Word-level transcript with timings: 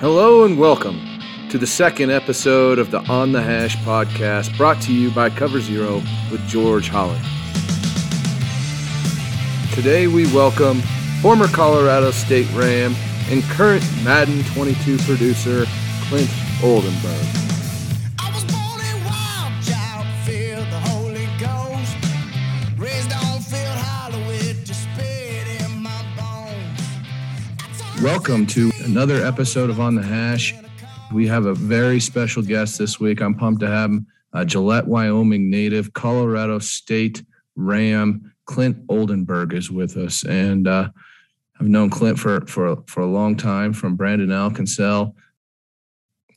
Hello 0.00 0.44
and 0.44 0.56
welcome 0.56 1.00
to 1.50 1.58
the 1.58 1.66
second 1.66 2.12
episode 2.12 2.78
of 2.78 2.92
the 2.92 3.00
On 3.10 3.32
the 3.32 3.42
Hash 3.42 3.76
podcast 3.78 4.56
brought 4.56 4.80
to 4.82 4.92
you 4.92 5.10
by 5.10 5.28
Cover 5.28 5.60
Zero 5.60 5.94
with 6.30 6.40
George 6.46 6.88
Holland. 6.88 7.24
Today 9.74 10.06
we 10.06 10.32
welcome 10.32 10.82
former 11.20 11.48
Colorado 11.48 12.12
State 12.12 12.46
Ram 12.54 12.94
and 13.28 13.42
current 13.42 13.82
Madden 14.04 14.44
22 14.54 14.98
producer 14.98 15.64
Clint 16.02 16.30
Oldenburg. 16.62 17.26
I 18.20 18.30
was 18.32 18.44
born 18.44 18.80
a 18.80 19.04
wild 19.04 19.64
child, 19.64 20.06
feel 20.24 20.58
the 20.60 20.78
Holy 20.90 21.26
Ghost. 21.40 21.96
Raised 22.78 23.12
on 23.12 23.40
field 23.40 23.66
hollow 23.66 24.24
with 24.28 24.64
the 24.64 24.74
spirit 24.74 25.60
in 25.60 25.82
my 25.82 26.04
bones. 26.16 26.80
I 27.58 27.94
told 27.94 28.04
Welcome 28.04 28.46
to 28.46 28.70
another 28.88 29.22
episode 29.22 29.68
of 29.68 29.80
On 29.80 29.94
the 29.94 30.02
Hash. 30.02 30.54
We 31.12 31.26
have 31.26 31.44
a 31.44 31.52
very 31.52 32.00
special 32.00 32.42
guest 32.42 32.78
this 32.78 32.98
week. 32.98 33.20
I'm 33.20 33.34
pumped 33.34 33.60
to 33.60 33.68
have 33.68 33.90
him, 33.90 34.06
uh, 34.32 34.46
Gillette, 34.46 34.86
Wyoming 34.86 35.50
native, 35.50 35.92
Colorado 35.92 36.58
State 36.58 37.22
Ram, 37.54 38.32
Clint 38.46 38.78
Oldenburg 38.88 39.52
is 39.52 39.70
with 39.70 39.98
us. 39.98 40.24
And 40.24 40.66
uh, 40.66 40.88
I've 41.60 41.68
known 41.68 41.90
Clint 41.90 42.18
for, 42.18 42.46
for, 42.46 42.82
for 42.86 43.02
a 43.02 43.06
long 43.06 43.36
time 43.36 43.74
from 43.74 43.94
Brandon 43.94 44.30
Alkinsell. 44.30 45.14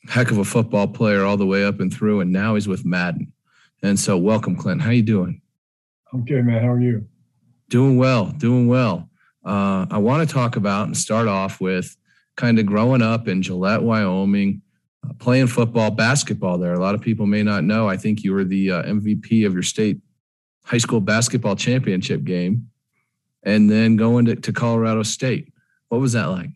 Heck 0.10 0.30
of 0.30 0.38
a 0.38 0.46
football 0.46 0.90
player 0.90 1.24
all 1.24 1.38
the 1.38 1.46
way 1.46 1.64
up 1.64 1.80
and 1.80 1.94
through, 1.94 2.20
and 2.20 2.34
now 2.34 2.56
he's 2.56 2.68
with 2.68 2.84
Madden. 2.84 3.32
And 3.82 3.98
so, 3.98 4.18
welcome, 4.18 4.58
Clint. 4.58 4.82
How 4.82 4.90
are 4.90 4.94
you 4.94 5.04
doing? 5.04 5.42
I'm 6.12 6.26
good, 6.26 6.46
man. 6.46 6.62
How 6.62 6.72
are 6.72 6.82
you? 6.82 7.08
Doing 7.70 7.98
well, 7.98 8.26
doing 8.26 8.68
well. 8.68 9.10
Uh, 9.46 9.86
I 9.90 10.00
want 10.00 10.28
to 10.28 10.34
talk 10.34 10.58
about 10.58 10.88
and 10.88 10.98
start 10.98 11.30
off 11.30 11.62
with 11.62 11.96
kind 12.42 12.58
of 12.58 12.66
growing 12.66 13.04
up 13.04 13.28
in 13.28 13.44
Gillette, 13.44 13.84
Wyoming, 13.84 14.64
uh, 15.08 15.14
playing 15.20 15.46
football, 15.46 15.92
basketball 15.92 16.58
there. 16.58 16.74
A 16.74 16.80
lot 16.80 16.96
of 16.96 17.02
people 17.02 17.28
may 17.28 17.44
not 17.44 17.64
know. 17.64 17.88
I 17.88 17.98
think 17.98 18.24
you 18.24 18.34
were 18.34 18.44
the 18.44 18.72
uh, 18.72 18.84
MVP 18.84 19.46
of 19.46 19.54
your 19.54 19.62
state 19.62 20.00
high 20.64 20.80
school 20.80 21.02
basketball 21.02 21.56
championship 21.56 22.24
game, 22.24 22.68
and 23.44 23.70
then 23.70 23.96
going 23.96 24.26
to, 24.26 24.36
to 24.36 24.52
Colorado 24.52 25.04
State. 25.04 25.54
What 25.90 26.02
was 26.02 26.14
that 26.14 26.26
like? 26.26 26.50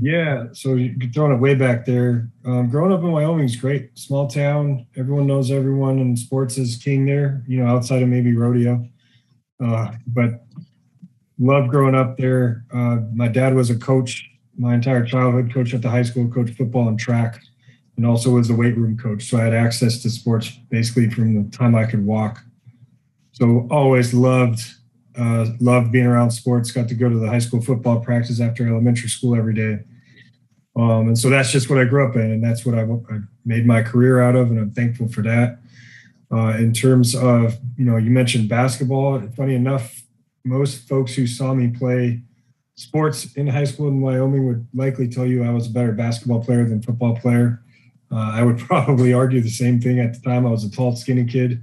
Yeah, 0.00 0.46
so 0.52 0.76
you're 0.76 1.10
throwing 1.10 1.32
it 1.32 1.40
way 1.40 1.54
back 1.54 1.84
there. 1.84 2.30
Um, 2.46 2.70
growing 2.70 2.92
up 2.92 3.00
in 3.00 3.12
Wyoming 3.12 3.44
is 3.44 3.56
great. 3.56 3.98
Small 3.98 4.28
town, 4.28 4.86
everyone 4.96 5.26
knows 5.26 5.50
everyone, 5.50 5.98
and 5.98 6.18
sports 6.18 6.56
is 6.56 6.76
king 6.76 7.04
there. 7.04 7.44
You 7.46 7.58
know, 7.58 7.66
outside 7.66 8.02
of 8.02 8.08
maybe 8.08 8.34
rodeo, 8.34 8.82
uh, 9.62 9.92
but 10.06 10.46
loved 11.42 11.70
growing 11.70 11.94
up 11.94 12.16
there. 12.16 12.64
Uh, 12.72 12.98
my 13.12 13.28
dad 13.28 13.54
was 13.54 13.70
a 13.70 13.76
coach 13.76 14.28
my 14.56 14.74
entire 14.74 15.04
childhood, 15.04 15.52
coach 15.52 15.74
at 15.74 15.82
the 15.82 15.88
high 15.88 16.02
school, 16.02 16.28
coached 16.28 16.54
football 16.54 16.88
and 16.88 16.98
track, 16.98 17.40
and 17.96 18.06
also 18.06 18.30
was 18.30 18.48
the 18.48 18.54
weight 18.54 18.76
room 18.76 18.96
coach. 18.96 19.24
So 19.24 19.38
I 19.38 19.44
had 19.44 19.54
access 19.54 20.02
to 20.02 20.10
sports 20.10 20.50
basically 20.70 21.10
from 21.10 21.42
the 21.42 21.56
time 21.56 21.74
I 21.74 21.84
could 21.84 22.04
walk. 22.04 22.42
So 23.32 23.66
always 23.70 24.12
loved 24.12 24.60
uh, 25.18 25.46
loved 25.60 25.92
being 25.92 26.06
around 26.06 26.30
sports. 26.30 26.70
Got 26.70 26.88
to 26.88 26.94
go 26.94 27.08
to 27.08 27.18
the 27.18 27.28
high 27.28 27.38
school 27.38 27.60
football 27.60 28.00
practice 28.00 28.40
after 28.40 28.66
elementary 28.66 29.08
school 29.08 29.34
every 29.34 29.54
day. 29.54 29.80
Um, 30.74 31.08
and 31.08 31.18
so 31.18 31.28
that's 31.28 31.50
just 31.52 31.68
what 31.68 31.78
I 31.78 31.84
grew 31.84 32.08
up 32.08 32.16
in, 32.16 32.30
and 32.30 32.42
that's 32.42 32.64
what 32.64 32.74
I, 32.74 32.82
I 32.82 33.18
made 33.44 33.66
my 33.66 33.82
career 33.82 34.22
out 34.22 34.36
of, 34.36 34.50
and 34.50 34.58
I'm 34.58 34.70
thankful 34.70 35.08
for 35.08 35.20
that. 35.22 35.58
Uh, 36.32 36.56
in 36.56 36.72
terms 36.72 37.14
of, 37.14 37.58
you 37.76 37.84
know, 37.84 37.98
you 37.98 38.10
mentioned 38.10 38.48
basketball. 38.48 39.20
Funny 39.36 39.54
enough, 39.54 40.01
most 40.44 40.88
folks 40.88 41.14
who 41.14 41.26
saw 41.26 41.54
me 41.54 41.68
play 41.68 42.22
sports 42.74 43.34
in 43.34 43.46
high 43.46 43.64
school 43.64 43.88
in 43.88 44.00
Wyoming 44.00 44.46
would 44.46 44.66
likely 44.74 45.08
tell 45.08 45.26
you 45.26 45.44
I 45.44 45.50
was 45.50 45.68
a 45.68 45.70
better 45.70 45.92
basketball 45.92 46.42
player 46.42 46.64
than 46.64 46.82
football 46.82 47.16
player. 47.16 47.62
Uh, 48.10 48.30
I 48.34 48.42
would 48.42 48.58
probably 48.70 49.12
argue 49.12 49.40
the 49.40 49.50
same 49.50 49.80
thing 49.80 50.00
at 50.00 50.14
the 50.14 50.20
time. 50.20 50.46
I 50.46 50.50
was 50.50 50.64
a 50.64 50.70
tall, 50.70 50.96
skinny 50.96 51.24
kid. 51.24 51.62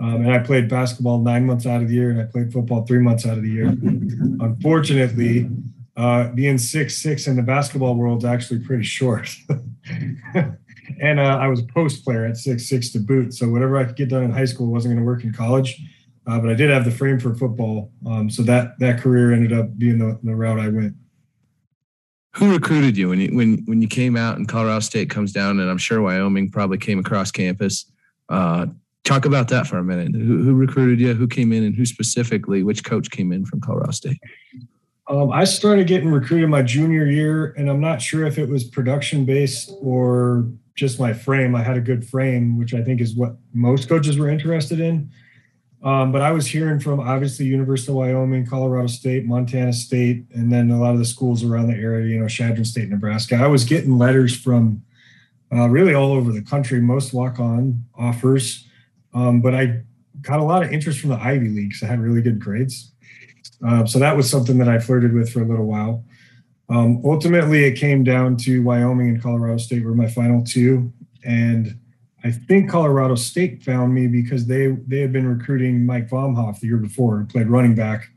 Um, 0.00 0.16
and 0.16 0.32
I 0.32 0.38
played 0.38 0.68
basketball 0.68 1.20
nine 1.20 1.46
months 1.46 1.66
out 1.66 1.82
of 1.82 1.88
the 1.88 1.94
year, 1.94 2.10
and 2.10 2.20
I 2.20 2.24
played 2.24 2.52
football 2.52 2.84
three 2.86 2.98
months 2.98 3.26
out 3.26 3.36
of 3.36 3.42
the 3.42 3.50
year. 3.50 3.66
Unfortunately, 3.66 5.48
uh, 5.96 6.28
being 6.30 6.58
six 6.58 6.96
six 6.96 7.26
in 7.26 7.36
the 7.36 7.42
basketball 7.42 7.94
world 7.94 8.18
is 8.18 8.24
actually 8.24 8.60
pretty 8.60 8.84
short. 8.84 9.30
and 10.34 11.20
uh, 11.20 11.38
I 11.40 11.48
was 11.48 11.60
a 11.60 11.66
post 11.66 12.04
player 12.04 12.24
at 12.24 12.36
six 12.36 12.68
six 12.68 12.90
to 12.90 12.98
boot, 12.98 13.32
so 13.34 13.48
whatever 13.48 13.78
I 13.78 13.84
could 13.84 13.96
get 13.96 14.08
done 14.08 14.22
in 14.22 14.30
high 14.30 14.44
school 14.44 14.66
wasn't 14.66 14.94
going 14.94 15.04
to 15.04 15.06
work 15.06 15.24
in 15.24 15.32
college. 15.32 15.80
Uh, 16.26 16.40
but 16.40 16.50
I 16.50 16.54
did 16.54 16.70
have 16.70 16.84
the 16.84 16.90
frame 16.90 17.20
for 17.20 17.34
football, 17.34 17.92
um, 18.04 18.28
so 18.28 18.42
that 18.42 18.78
that 18.80 19.00
career 19.00 19.32
ended 19.32 19.52
up 19.52 19.78
being 19.78 19.98
the, 19.98 20.18
the 20.22 20.34
route 20.34 20.58
I 20.58 20.68
went. 20.68 20.94
Who 22.34 22.52
recruited 22.52 22.96
you 22.96 23.08
when 23.08 23.20
you 23.20 23.34
when 23.34 23.62
when 23.66 23.80
you 23.80 23.88
came 23.88 24.16
out 24.16 24.36
and 24.36 24.48
Colorado 24.48 24.80
State 24.80 25.08
comes 25.08 25.32
down, 25.32 25.60
and 25.60 25.70
I'm 25.70 25.78
sure 25.78 26.02
Wyoming 26.02 26.50
probably 26.50 26.78
came 26.78 26.98
across 26.98 27.30
campus. 27.30 27.90
Uh, 28.28 28.66
talk 29.04 29.24
about 29.24 29.48
that 29.48 29.68
for 29.68 29.78
a 29.78 29.84
minute. 29.84 30.14
Who, 30.14 30.42
who 30.42 30.54
recruited 30.54 31.00
you? 31.00 31.14
Who 31.14 31.28
came 31.28 31.52
in, 31.52 31.62
and 31.62 31.76
who 31.76 31.86
specifically? 31.86 32.64
Which 32.64 32.84
coach 32.84 33.10
came 33.10 33.30
in 33.30 33.46
from 33.46 33.60
Colorado 33.60 33.92
State? 33.92 34.18
Um, 35.08 35.30
I 35.30 35.44
started 35.44 35.86
getting 35.86 36.10
recruited 36.10 36.50
my 36.50 36.62
junior 36.62 37.06
year, 37.06 37.54
and 37.56 37.70
I'm 37.70 37.80
not 37.80 38.02
sure 38.02 38.26
if 38.26 38.38
it 38.38 38.48
was 38.48 38.64
production 38.64 39.24
based 39.24 39.70
or 39.80 40.48
just 40.74 40.98
my 40.98 41.12
frame. 41.12 41.54
I 41.54 41.62
had 41.62 41.76
a 41.76 41.80
good 41.80 42.04
frame, 42.04 42.58
which 42.58 42.74
I 42.74 42.82
think 42.82 43.00
is 43.00 43.14
what 43.14 43.36
most 43.54 43.88
coaches 43.88 44.18
were 44.18 44.28
interested 44.28 44.80
in. 44.80 45.08
Um, 45.86 46.10
but 46.10 46.20
I 46.20 46.32
was 46.32 46.48
hearing 46.48 46.80
from 46.80 46.98
obviously 46.98 47.46
University 47.46 47.92
of 47.92 47.96
Wyoming, 47.98 48.44
Colorado 48.44 48.88
State, 48.88 49.24
Montana 49.24 49.72
State, 49.72 50.24
and 50.34 50.52
then 50.52 50.72
a 50.72 50.80
lot 50.80 50.94
of 50.94 50.98
the 50.98 51.04
schools 51.04 51.44
around 51.44 51.68
the 51.68 51.76
area, 51.76 52.08
you 52.08 52.18
know, 52.18 52.26
Chadron 52.26 52.64
State, 52.64 52.88
Nebraska. 52.88 53.36
I 53.36 53.46
was 53.46 53.62
getting 53.62 53.96
letters 53.96 54.36
from 54.36 54.82
uh, 55.52 55.68
really 55.68 55.94
all 55.94 56.10
over 56.10 56.32
the 56.32 56.42
country, 56.42 56.80
most 56.80 57.12
walk 57.12 57.38
on 57.38 57.84
offers. 57.96 58.66
Um, 59.14 59.40
but 59.40 59.54
I 59.54 59.82
got 60.22 60.40
a 60.40 60.42
lot 60.42 60.64
of 60.64 60.72
interest 60.72 60.98
from 60.98 61.10
the 61.10 61.20
Ivy 61.20 61.50
League 61.50 61.68
because 61.68 61.84
I 61.84 61.86
had 61.86 62.00
really 62.00 62.20
good 62.20 62.40
grades. 62.40 62.90
Uh, 63.64 63.86
so 63.86 64.00
that 64.00 64.16
was 64.16 64.28
something 64.28 64.58
that 64.58 64.68
I 64.68 64.80
flirted 64.80 65.12
with 65.12 65.30
for 65.30 65.40
a 65.40 65.46
little 65.46 65.66
while. 65.66 66.04
Um, 66.68 67.00
ultimately, 67.04 67.62
it 67.62 67.78
came 67.78 68.02
down 68.02 68.38
to 68.38 68.60
Wyoming 68.60 69.10
and 69.10 69.22
Colorado 69.22 69.58
State 69.58 69.84
were 69.84 69.94
my 69.94 70.08
final 70.08 70.42
two, 70.42 70.92
and 71.24 71.78
I 72.24 72.30
think 72.30 72.70
Colorado 72.70 73.14
State 73.14 73.62
found 73.62 73.94
me 73.94 74.06
because 74.06 74.46
they 74.46 74.68
they 74.86 75.00
had 75.00 75.12
been 75.12 75.28
recruiting 75.28 75.86
Mike 75.86 76.08
Vomhoff 76.08 76.60
the 76.60 76.66
year 76.66 76.76
before, 76.76 77.18
who 77.18 77.26
played 77.26 77.48
running 77.48 77.74
back 77.74 78.10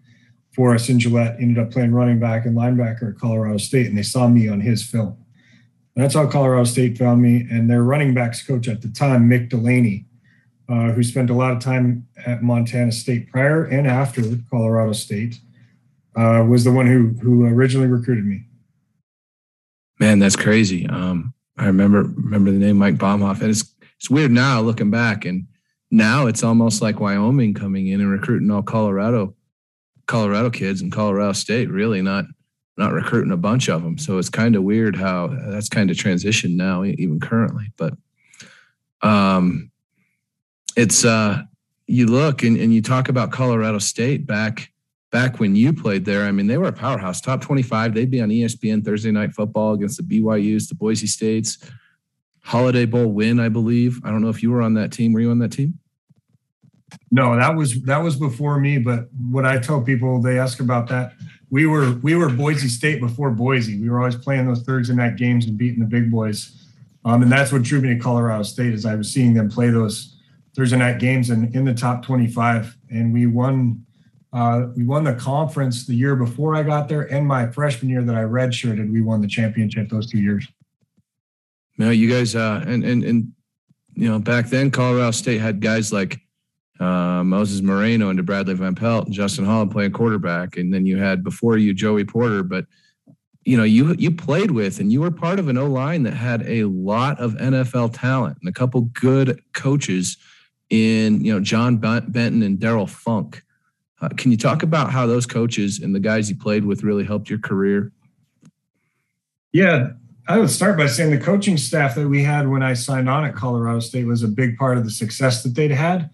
for 0.54 0.74
us 0.74 0.90
in 0.90 1.00
Gillette. 1.00 1.38
Ended 1.40 1.60
up 1.64 1.72
playing 1.72 1.94
running 1.94 2.20
back 2.20 2.46
and 2.46 2.58
linebacker 2.58 3.12
at 3.12 3.20
Colorado 3.20 3.58
State, 3.58 3.88
and 3.88 3.98
they 3.98 4.04
saw 4.04 4.28
me 4.28 4.48
on 4.48 4.62
his 4.62 4.84
film. 4.84 5.18
And 5.96 6.04
that's 6.04 6.16
how 6.16 6.28
Colorado 6.28 6.64
State 6.64 6.98
found 6.98 7.22
me. 7.22 7.46
And 7.52 7.70
their 7.70 7.84
running 7.84 8.14
backs 8.14 8.46
coach 8.46 8.68
at 8.68 8.82
the 8.82 8.88
time, 8.88 9.30
Mick 9.30 9.50
Delaney, 9.50 10.06
uh, 10.70 10.92
who 10.92 11.04
spent 11.04 11.30
a 11.30 11.34
lot 11.34 11.52
of 11.52 11.60
time 11.60 12.08
at 12.26 12.42
Montana 12.42 12.92
State 12.92 13.30
prior 13.30 13.66
and 13.66 13.86
after 13.86 14.24
Colorado 14.50 14.94
State, 14.94 15.40
uh, 16.16 16.46
was 16.48 16.64
the 16.64 16.72
one 16.72 16.88
who 16.88 17.10
who 17.22 17.46
originally 17.46 17.88
recruited 17.88 18.26
me. 18.26 18.46
Man, 20.00 20.20
that's 20.20 20.38
crazy. 20.38 20.88
Um, 20.88 21.34
I 21.58 21.66
remember 21.66 22.04
remember 22.04 22.52
the 22.52 22.58
name 22.58 22.78
Mike 22.78 22.96
Baumhoff, 22.96 23.42
and 23.42 23.50
it's 23.50 23.64
it's 24.00 24.10
weird 24.10 24.32
now 24.32 24.62
looking 24.62 24.90
back, 24.90 25.26
and 25.26 25.46
now 25.92 26.28
it's 26.28 26.44
almost 26.44 26.82
like 26.82 27.02
Wyoming 27.02 27.54
coming 27.54 27.88
in 27.88 28.00
and 28.00 28.10
recruiting 28.10 28.50
all 28.50 28.64
Colorado 28.64 29.36
Colorado 30.08 30.50
kids 30.50 30.82
and 30.82 30.92
Colorado 30.92 31.34
State, 31.34 31.70
really 31.70 32.02
not 32.02 32.26
not 32.78 32.94
recruiting 32.94 33.34
a 33.34 33.38
bunch 33.38 33.68
of 33.68 33.84
them. 33.84 33.98
So 33.98 34.18
it's 34.18 34.30
kind 34.30 34.56
of 34.56 34.64
weird 34.64 34.96
how 34.96 35.28
that's 35.50 35.68
kind 35.68 35.92
of 35.92 35.98
transitioned 35.98 36.56
now, 36.56 36.86
even 36.86 37.20
currently. 37.20 37.74
But 37.76 37.94
um, 39.02 39.70
it's 40.78 41.04
uh, 41.04 41.44
you 41.88 42.08
look 42.08 42.42
and, 42.44 42.56
and 42.58 42.74
you 42.74 42.82
talk 42.82 43.10
about 43.10 43.32
Colorado 43.32 43.80
State 43.80 44.26
back 44.26 44.72
back 45.12 45.40
when 45.40 45.56
you 45.58 45.74
played 45.74 46.06
there. 46.06 46.24
I 46.24 46.32
mean, 46.32 46.48
they 46.48 46.58
were 46.58 46.70
a 46.70 46.74
powerhouse, 46.74 47.20
top 47.20 47.42
twenty 47.42 47.64
five. 47.64 47.94
They'd 47.94 48.10
be 48.10 48.22
on 48.22 48.30
ESPN 48.30 48.86
Thursday 48.86 49.12
night 49.12 49.34
football 49.34 49.74
against 49.74 49.98
the 49.98 50.04
BYU's, 50.04 50.70
the 50.70 50.76
Boise 50.76 51.08
States. 51.08 51.58
Holiday 52.50 52.86
Bowl 52.86 53.12
win, 53.12 53.40
I 53.40 53.48
believe. 53.48 54.02
I 54.04 54.10
don't 54.10 54.24
know 54.24 54.30
if 54.30 54.42
you 54.42 54.50
were 54.50 54.64
on 54.64 54.74
that 54.74 54.92
team. 54.92 55.14
Were 55.14 55.20
you 55.20 55.30
on 55.30 55.38
that 55.38 55.52
team? 55.52 55.78
No, 57.12 57.36
that 57.36 57.56
was 57.56 57.84
that 57.84 58.00
was 58.00 58.16
before 58.16 58.60
me. 58.60 58.80
But 58.80 59.08
what 59.30 59.46
I 59.46 59.60
tell 59.60 59.84
people, 59.84 60.20
they 60.20 60.40
ask 60.40 60.60
about 60.60 60.88
that. 60.88 61.14
We 61.52 61.68
were 61.68 61.92
we 62.02 62.16
were 62.16 62.28
Boise 62.28 62.68
State 62.68 63.02
before 63.02 63.30
Boise. 63.30 63.80
We 63.80 63.88
were 63.88 64.00
always 64.00 64.16
playing 64.16 64.48
those 64.48 64.64
Thursday 64.64 64.96
night 64.96 65.16
games 65.16 65.46
and 65.46 65.60
beating 65.60 65.80
the 65.80 65.86
big 65.86 66.10
boys. 66.10 66.68
Um, 67.06 67.22
and 67.22 67.32
that's 67.32 67.52
what 67.52 67.62
drew 67.62 67.82
me 67.82 67.90
to 67.90 68.00
Colorado 68.00 68.42
State 68.42 68.74
is 68.74 68.84
I 68.84 68.96
was 68.96 69.14
seeing 69.14 69.36
them 69.36 69.48
play 69.48 69.70
those 69.70 70.18
Thursday 70.56 70.78
night 70.78 70.98
games 70.98 71.30
and 71.30 71.54
in 71.56 71.66
the 71.66 71.74
top 71.76 72.04
25. 72.04 72.76
And 72.90 73.14
we 73.14 73.28
won 73.28 73.86
uh, 74.34 74.70
we 74.76 74.84
won 74.84 75.04
the 75.04 75.14
conference 75.14 75.86
the 75.86 75.94
year 75.94 76.16
before 76.16 76.56
I 76.56 76.64
got 76.64 76.90
there, 76.90 77.04
and 77.14 77.28
my 77.28 77.52
freshman 77.52 77.92
year 77.92 78.02
that 78.02 78.16
I 78.16 78.24
redshirted, 78.24 78.92
we 78.92 79.02
won 79.02 79.22
the 79.22 79.28
championship 79.28 79.90
those 79.90 80.10
two 80.10 80.20
years. 80.20 80.48
No, 81.80 81.90
you 81.92 82.10
guys, 82.10 82.36
uh, 82.36 82.64
and 82.68 82.84
and 82.84 83.04
and 83.04 83.32
you 83.96 84.08
know, 84.08 84.20
back 84.20 84.48
then 84.48 84.70
Colorado 84.70 85.12
State 85.12 85.40
had 85.40 85.62
guys 85.62 85.92
like 85.92 86.20
uh, 86.80 87.24
Moses 87.24 87.62
Moreno 87.62 88.10
and 88.10 88.26
Bradley 88.26 88.54
Van 88.54 88.76
Pelt 88.76 89.06
and 89.06 89.14
Justin 89.14 89.46
Holland 89.46 89.72
playing 89.72 89.94
quarterback, 89.94 90.58
and 90.58 90.74
then 90.74 90.86
you 90.86 90.98
had 90.98 91.24
before 91.24 91.58
you 91.58 91.74
Joey 91.74 92.04
Porter. 92.04 92.44
But 92.44 92.66
you 93.46 93.56
know 93.56 93.64
you 93.64 93.96
you 93.98 94.12
played 94.12 94.52
with 94.52 94.80
and 94.80 94.92
you 94.92 95.00
were 95.00 95.10
part 95.10 95.40
of 95.40 95.48
an 95.48 95.58
O 95.58 95.68
line 95.68 96.04
that 96.04 96.14
had 96.14 96.44
a 96.44 96.66
lot 96.66 97.18
of 97.20 97.34
NFL 97.36 97.94
talent 97.94 98.38
and 98.42 98.50
a 98.50 98.54
couple 98.54 98.82
good 98.82 99.42
coaches 99.54 100.18
in 100.70 101.24
you 101.24 101.34
know 101.34 101.40
John 101.40 101.78
Benton 101.78 102.44
and 102.44 102.60
Daryl 102.60 102.90
Funk. 102.90 103.42
Uh, 104.02 104.10
can 104.10 104.32
you 104.32 104.38
talk 104.38 104.64
about 104.64 104.92
how 104.92 105.08
those 105.08 105.26
coaches 105.26 105.80
and 105.80 105.96
the 105.96 106.00
guys 106.00 106.30
you 106.30 106.36
played 106.36 106.66
with 106.66 106.84
really 106.84 107.06
helped 107.06 107.30
your 107.30 107.40
career? 107.40 107.92
Yeah, 109.52 109.94
I 110.30 110.38
would 110.38 110.52
start 110.52 110.78
by 110.78 110.86
saying 110.86 111.10
the 111.10 111.18
coaching 111.18 111.58
staff 111.58 111.96
that 111.96 112.08
we 112.08 112.24
had 112.24 112.48
when 112.48 112.62
I 112.62 112.76
signed 112.76 113.10
on 113.10 113.26
at 113.26 113.34
Colorado 113.34 113.80
State 113.80 114.06
was 114.06 114.22
a 114.22 114.28
big 114.28 114.60
part 114.60 114.78
of 114.78 114.84
the 114.84 114.92
success 114.92 115.42
that 115.42 115.56
they'd 115.56 115.72
had. 115.72 116.12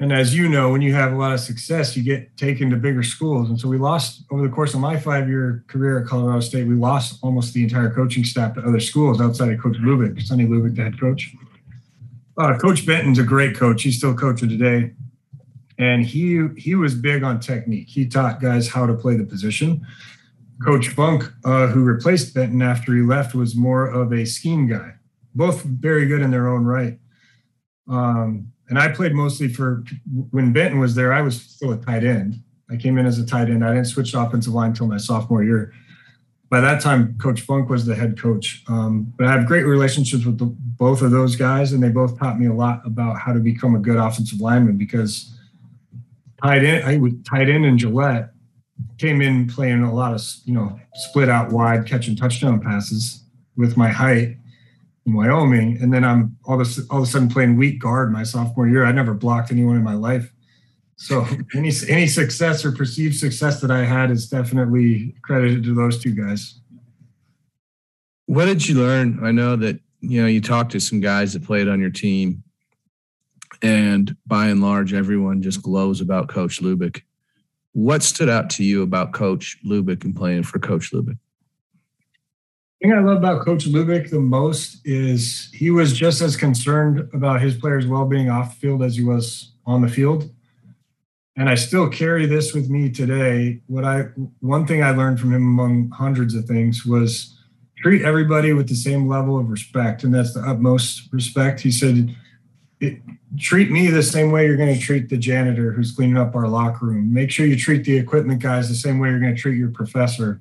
And 0.00 0.10
as 0.10 0.34
you 0.34 0.48
know, 0.48 0.72
when 0.72 0.80
you 0.80 0.94
have 0.94 1.12
a 1.12 1.16
lot 1.16 1.34
of 1.34 1.40
success, 1.40 1.94
you 1.94 2.02
get 2.02 2.34
taken 2.38 2.70
to 2.70 2.76
bigger 2.76 3.02
schools. 3.02 3.50
And 3.50 3.60
so 3.60 3.68
we 3.68 3.76
lost 3.76 4.24
over 4.30 4.42
the 4.42 4.54
course 4.54 4.72
of 4.72 4.80
my 4.80 4.98
five 4.98 5.28
year 5.28 5.64
career 5.68 6.00
at 6.00 6.06
Colorado 6.06 6.40
State, 6.40 6.66
we 6.66 6.76
lost 6.76 7.18
almost 7.22 7.52
the 7.52 7.62
entire 7.62 7.90
coaching 7.90 8.24
staff 8.24 8.54
to 8.54 8.62
other 8.62 8.80
schools 8.80 9.20
outside 9.20 9.52
of 9.52 9.60
Coach 9.60 9.76
Lubick, 9.76 10.22
Sonny 10.22 10.46
Lubick, 10.46 10.74
the 10.74 10.84
head 10.84 10.98
coach. 10.98 11.34
Uh, 12.38 12.56
coach 12.56 12.86
Benton's 12.86 13.18
a 13.18 13.22
great 13.22 13.54
coach. 13.54 13.82
He's 13.82 13.98
still 13.98 14.14
coaching 14.14 14.48
today. 14.48 14.94
And 15.78 16.06
he 16.06 16.48
he 16.56 16.74
was 16.74 16.94
big 16.94 17.22
on 17.22 17.38
technique. 17.38 17.88
He 17.88 18.06
taught 18.06 18.40
guys 18.40 18.66
how 18.66 18.86
to 18.86 18.94
play 18.94 19.16
the 19.16 19.24
position. 19.24 19.86
Coach 20.64 20.88
Funk, 20.88 21.24
uh, 21.44 21.66
who 21.68 21.82
replaced 21.82 22.34
Benton 22.34 22.62
after 22.62 22.94
he 22.94 23.02
left, 23.02 23.34
was 23.34 23.54
more 23.54 23.86
of 23.86 24.12
a 24.12 24.24
scheme 24.24 24.66
guy. 24.66 24.94
Both 25.34 25.62
very 25.62 26.06
good 26.06 26.22
in 26.22 26.30
their 26.30 26.48
own 26.48 26.64
right. 26.64 26.98
Um, 27.88 28.52
and 28.68 28.78
I 28.78 28.88
played 28.88 29.14
mostly 29.14 29.48
for 29.48 29.84
when 30.30 30.52
Benton 30.52 30.80
was 30.80 30.94
there. 30.94 31.12
I 31.12 31.20
was 31.20 31.40
still 31.40 31.72
a 31.72 31.76
tight 31.76 32.04
end. 32.04 32.42
I 32.70 32.76
came 32.76 32.98
in 32.98 33.06
as 33.06 33.18
a 33.18 33.26
tight 33.26 33.48
end. 33.48 33.64
I 33.64 33.74
didn't 33.74 33.86
switch 33.86 34.12
to 34.12 34.20
offensive 34.20 34.54
line 34.54 34.70
until 34.70 34.88
my 34.88 34.96
sophomore 34.96 35.44
year. 35.44 35.72
By 36.48 36.60
that 36.60 36.80
time, 36.80 37.16
Coach 37.18 37.42
Funk 37.42 37.68
was 37.68 37.86
the 37.86 37.94
head 37.94 38.18
coach. 38.18 38.64
Um, 38.68 39.12
but 39.16 39.26
I 39.26 39.32
have 39.32 39.46
great 39.46 39.64
relationships 39.64 40.24
with 40.24 40.38
the, 40.38 40.46
both 40.46 41.02
of 41.02 41.10
those 41.10 41.36
guys, 41.36 41.72
and 41.72 41.82
they 41.82 41.90
both 41.90 42.18
taught 42.18 42.40
me 42.40 42.46
a 42.46 42.52
lot 42.52 42.82
about 42.84 43.18
how 43.18 43.32
to 43.32 43.40
become 43.40 43.74
a 43.74 43.78
good 43.78 43.96
offensive 43.96 44.40
lineman. 44.40 44.76
Because 44.76 45.38
tight 46.42 46.64
end, 46.64 46.84
I 46.84 46.96
would 46.96 47.24
tight 47.26 47.48
end 47.48 47.66
in 47.66 47.78
Gillette 47.78 48.30
came 48.98 49.20
in 49.20 49.46
playing 49.48 49.82
a 49.82 49.94
lot 49.94 50.14
of 50.14 50.22
you 50.44 50.54
know 50.54 50.78
split 50.94 51.28
out 51.28 51.52
wide, 51.52 51.86
catching 51.86 52.16
touchdown 52.16 52.60
passes 52.60 53.24
with 53.56 53.76
my 53.76 53.88
height 53.88 54.36
in 55.06 55.14
Wyoming, 55.14 55.78
and 55.80 55.92
then 55.92 56.04
I'm 56.04 56.36
all 56.44 56.60
of 56.60 56.68
all 56.90 56.98
of 56.98 57.04
a 57.04 57.06
sudden 57.06 57.28
playing 57.28 57.56
weak 57.56 57.80
guard 57.80 58.12
my 58.12 58.22
sophomore 58.22 58.68
year. 58.68 58.84
I 58.84 58.92
never 58.92 59.14
blocked 59.14 59.50
anyone 59.52 59.76
in 59.76 59.84
my 59.84 59.94
life. 59.94 60.32
So 60.96 61.26
any 61.54 61.70
any 61.88 62.06
success 62.06 62.64
or 62.64 62.72
perceived 62.72 63.16
success 63.16 63.60
that 63.60 63.70
I 63.70 63.84
had 63.84 64.10
is 64.10 64.28
definitely 64.28 65.14
credited 65.22 65.64
to 65.64 65.74
those 65.74 65.98
two 66.02 66.14
guys. 66.14 66.60
What 68.26 68.46
did 68.46 68.66
you 68.66 68.74
learn? 68.74 69.24
I 69.24 69.30
know 69.30 69.56
that 69.56 69.78
you 70.00 70.20
know 70.20 70.26
you 70.26 70.40
talked 70.40 70.72
to 70.72 70.80
some 70.80 71.00
guys 71.00 71.32
that 71.34 71.44
played 71.44 71.68
on 71.68 71.80
your 71.80 71.90
team, 71.90 72.42
and 73.62 74.16
by 74.26 74.48
and 74.48 74.60
large, 74.60 74.92
everyone 74.92 75.42
just 75.42 75.62
glows 75.62 76.00
about 76.00 76.28
Coach 76.28 76.60
Lubick. 76.60 77.02
What 77.76 78.02
stood 78.02 78.30
out 78.30 78.48
to 78.52 78.64
you 78.64 78.80
about 78.80 79.12
Coach 79.12 79.58
Lubick 79.62 80.02
and 80.02 80.16
playing 80.16 80.44
for 80.44 80.58
Coach 80.58 80.92
Lubick? 80.92 81.18
The 82.80 82.88
thing 82.88 82.92
I 82.94 83.00
love 83.00 83.18
about 83.18 83.44
Coach 83.44 83.66
Lubick 83.66 84.08
the 84.08 84.18
most 84.18 84.80
is 84.86 85.50
he 85.52 85.70
was 85.70 85.92
just 85.92 86.22
as 86.22 86.38
concerned 86.38 87.06
about 87.12 87.42
his 87.42 87.54
players' 87.54 87.86
well-being 87.86 88.30
off 88.30 88.54
the 88.54 88.60
field 88.60 88.82
as 88.82 88.96
he 88.96 89.04
was 89.04 89.52
on 89.66 89.82
the 89.82 89.88
field. 89.88 90.30
And 91.36 91.50
I 91.50 91.54
still 91.54 91.86
carry 91.90 92.24
this 92.24 92.54
with 92.54 92.70
me 92.70 92.88
today. 92.88 93.60
What 93.66 93.84
I 93.84 94.04
one 94.40 94.66
thing 94.66 94.82
I 94.82 94.92
learned 94.92 95.20
from 95.20 95.34
him 95.34 95.42
among 95.42 95.90
hundreds 95.90 96.34
of 96.34 96.46
things 96.46 96.86
was 96.86 97.38
treat 97.76 98.00
everybody 98.00 98.54
with 98.54 98.70
the 98.70 98.74
same 98.74 99.06
level 99.06 99.38
of 99.38 99.50
respect, 99.50 100.02
and 100.02 100.14
that's 100.14 100.32
the 100.32 100.40
utmost 100.40 101.12
respect. 101.12 101.60
He 101.60 101.70
said, 101.70 102.16
"Treat 103.38 103.70
me 103.70 103.88
the 103.88 104.02
same 104.02 104.30
way 104.30 104.46
you're 104.46 104.56
going 104.56 104.74
to 104.74 104.80
treat 104.80 105.08
the 105.08 105.16
janitor 105.16 105.72
who's 105.72 105.92
cleaning 105.92 106.16
up 106.16 106.34
our 106.34 106.48
locker 106.48 106.86
room. 106.86 107.12
Make 107.12 107.30
sure 107.30 107.46
you 107.46 107.56
treat 107.56 107.84
the 107.84 107.96
equipment 107.96 108.42
guys 108.42 108.68
the 108.68 108.74
same 108.74 108.98
way 108.98 109.10
you're 109.10 109.20
going 109.20 109.34
to 109.34 109.40
treat 109.40 109.58
your 109.58 109.70
professor." 109.70 110.40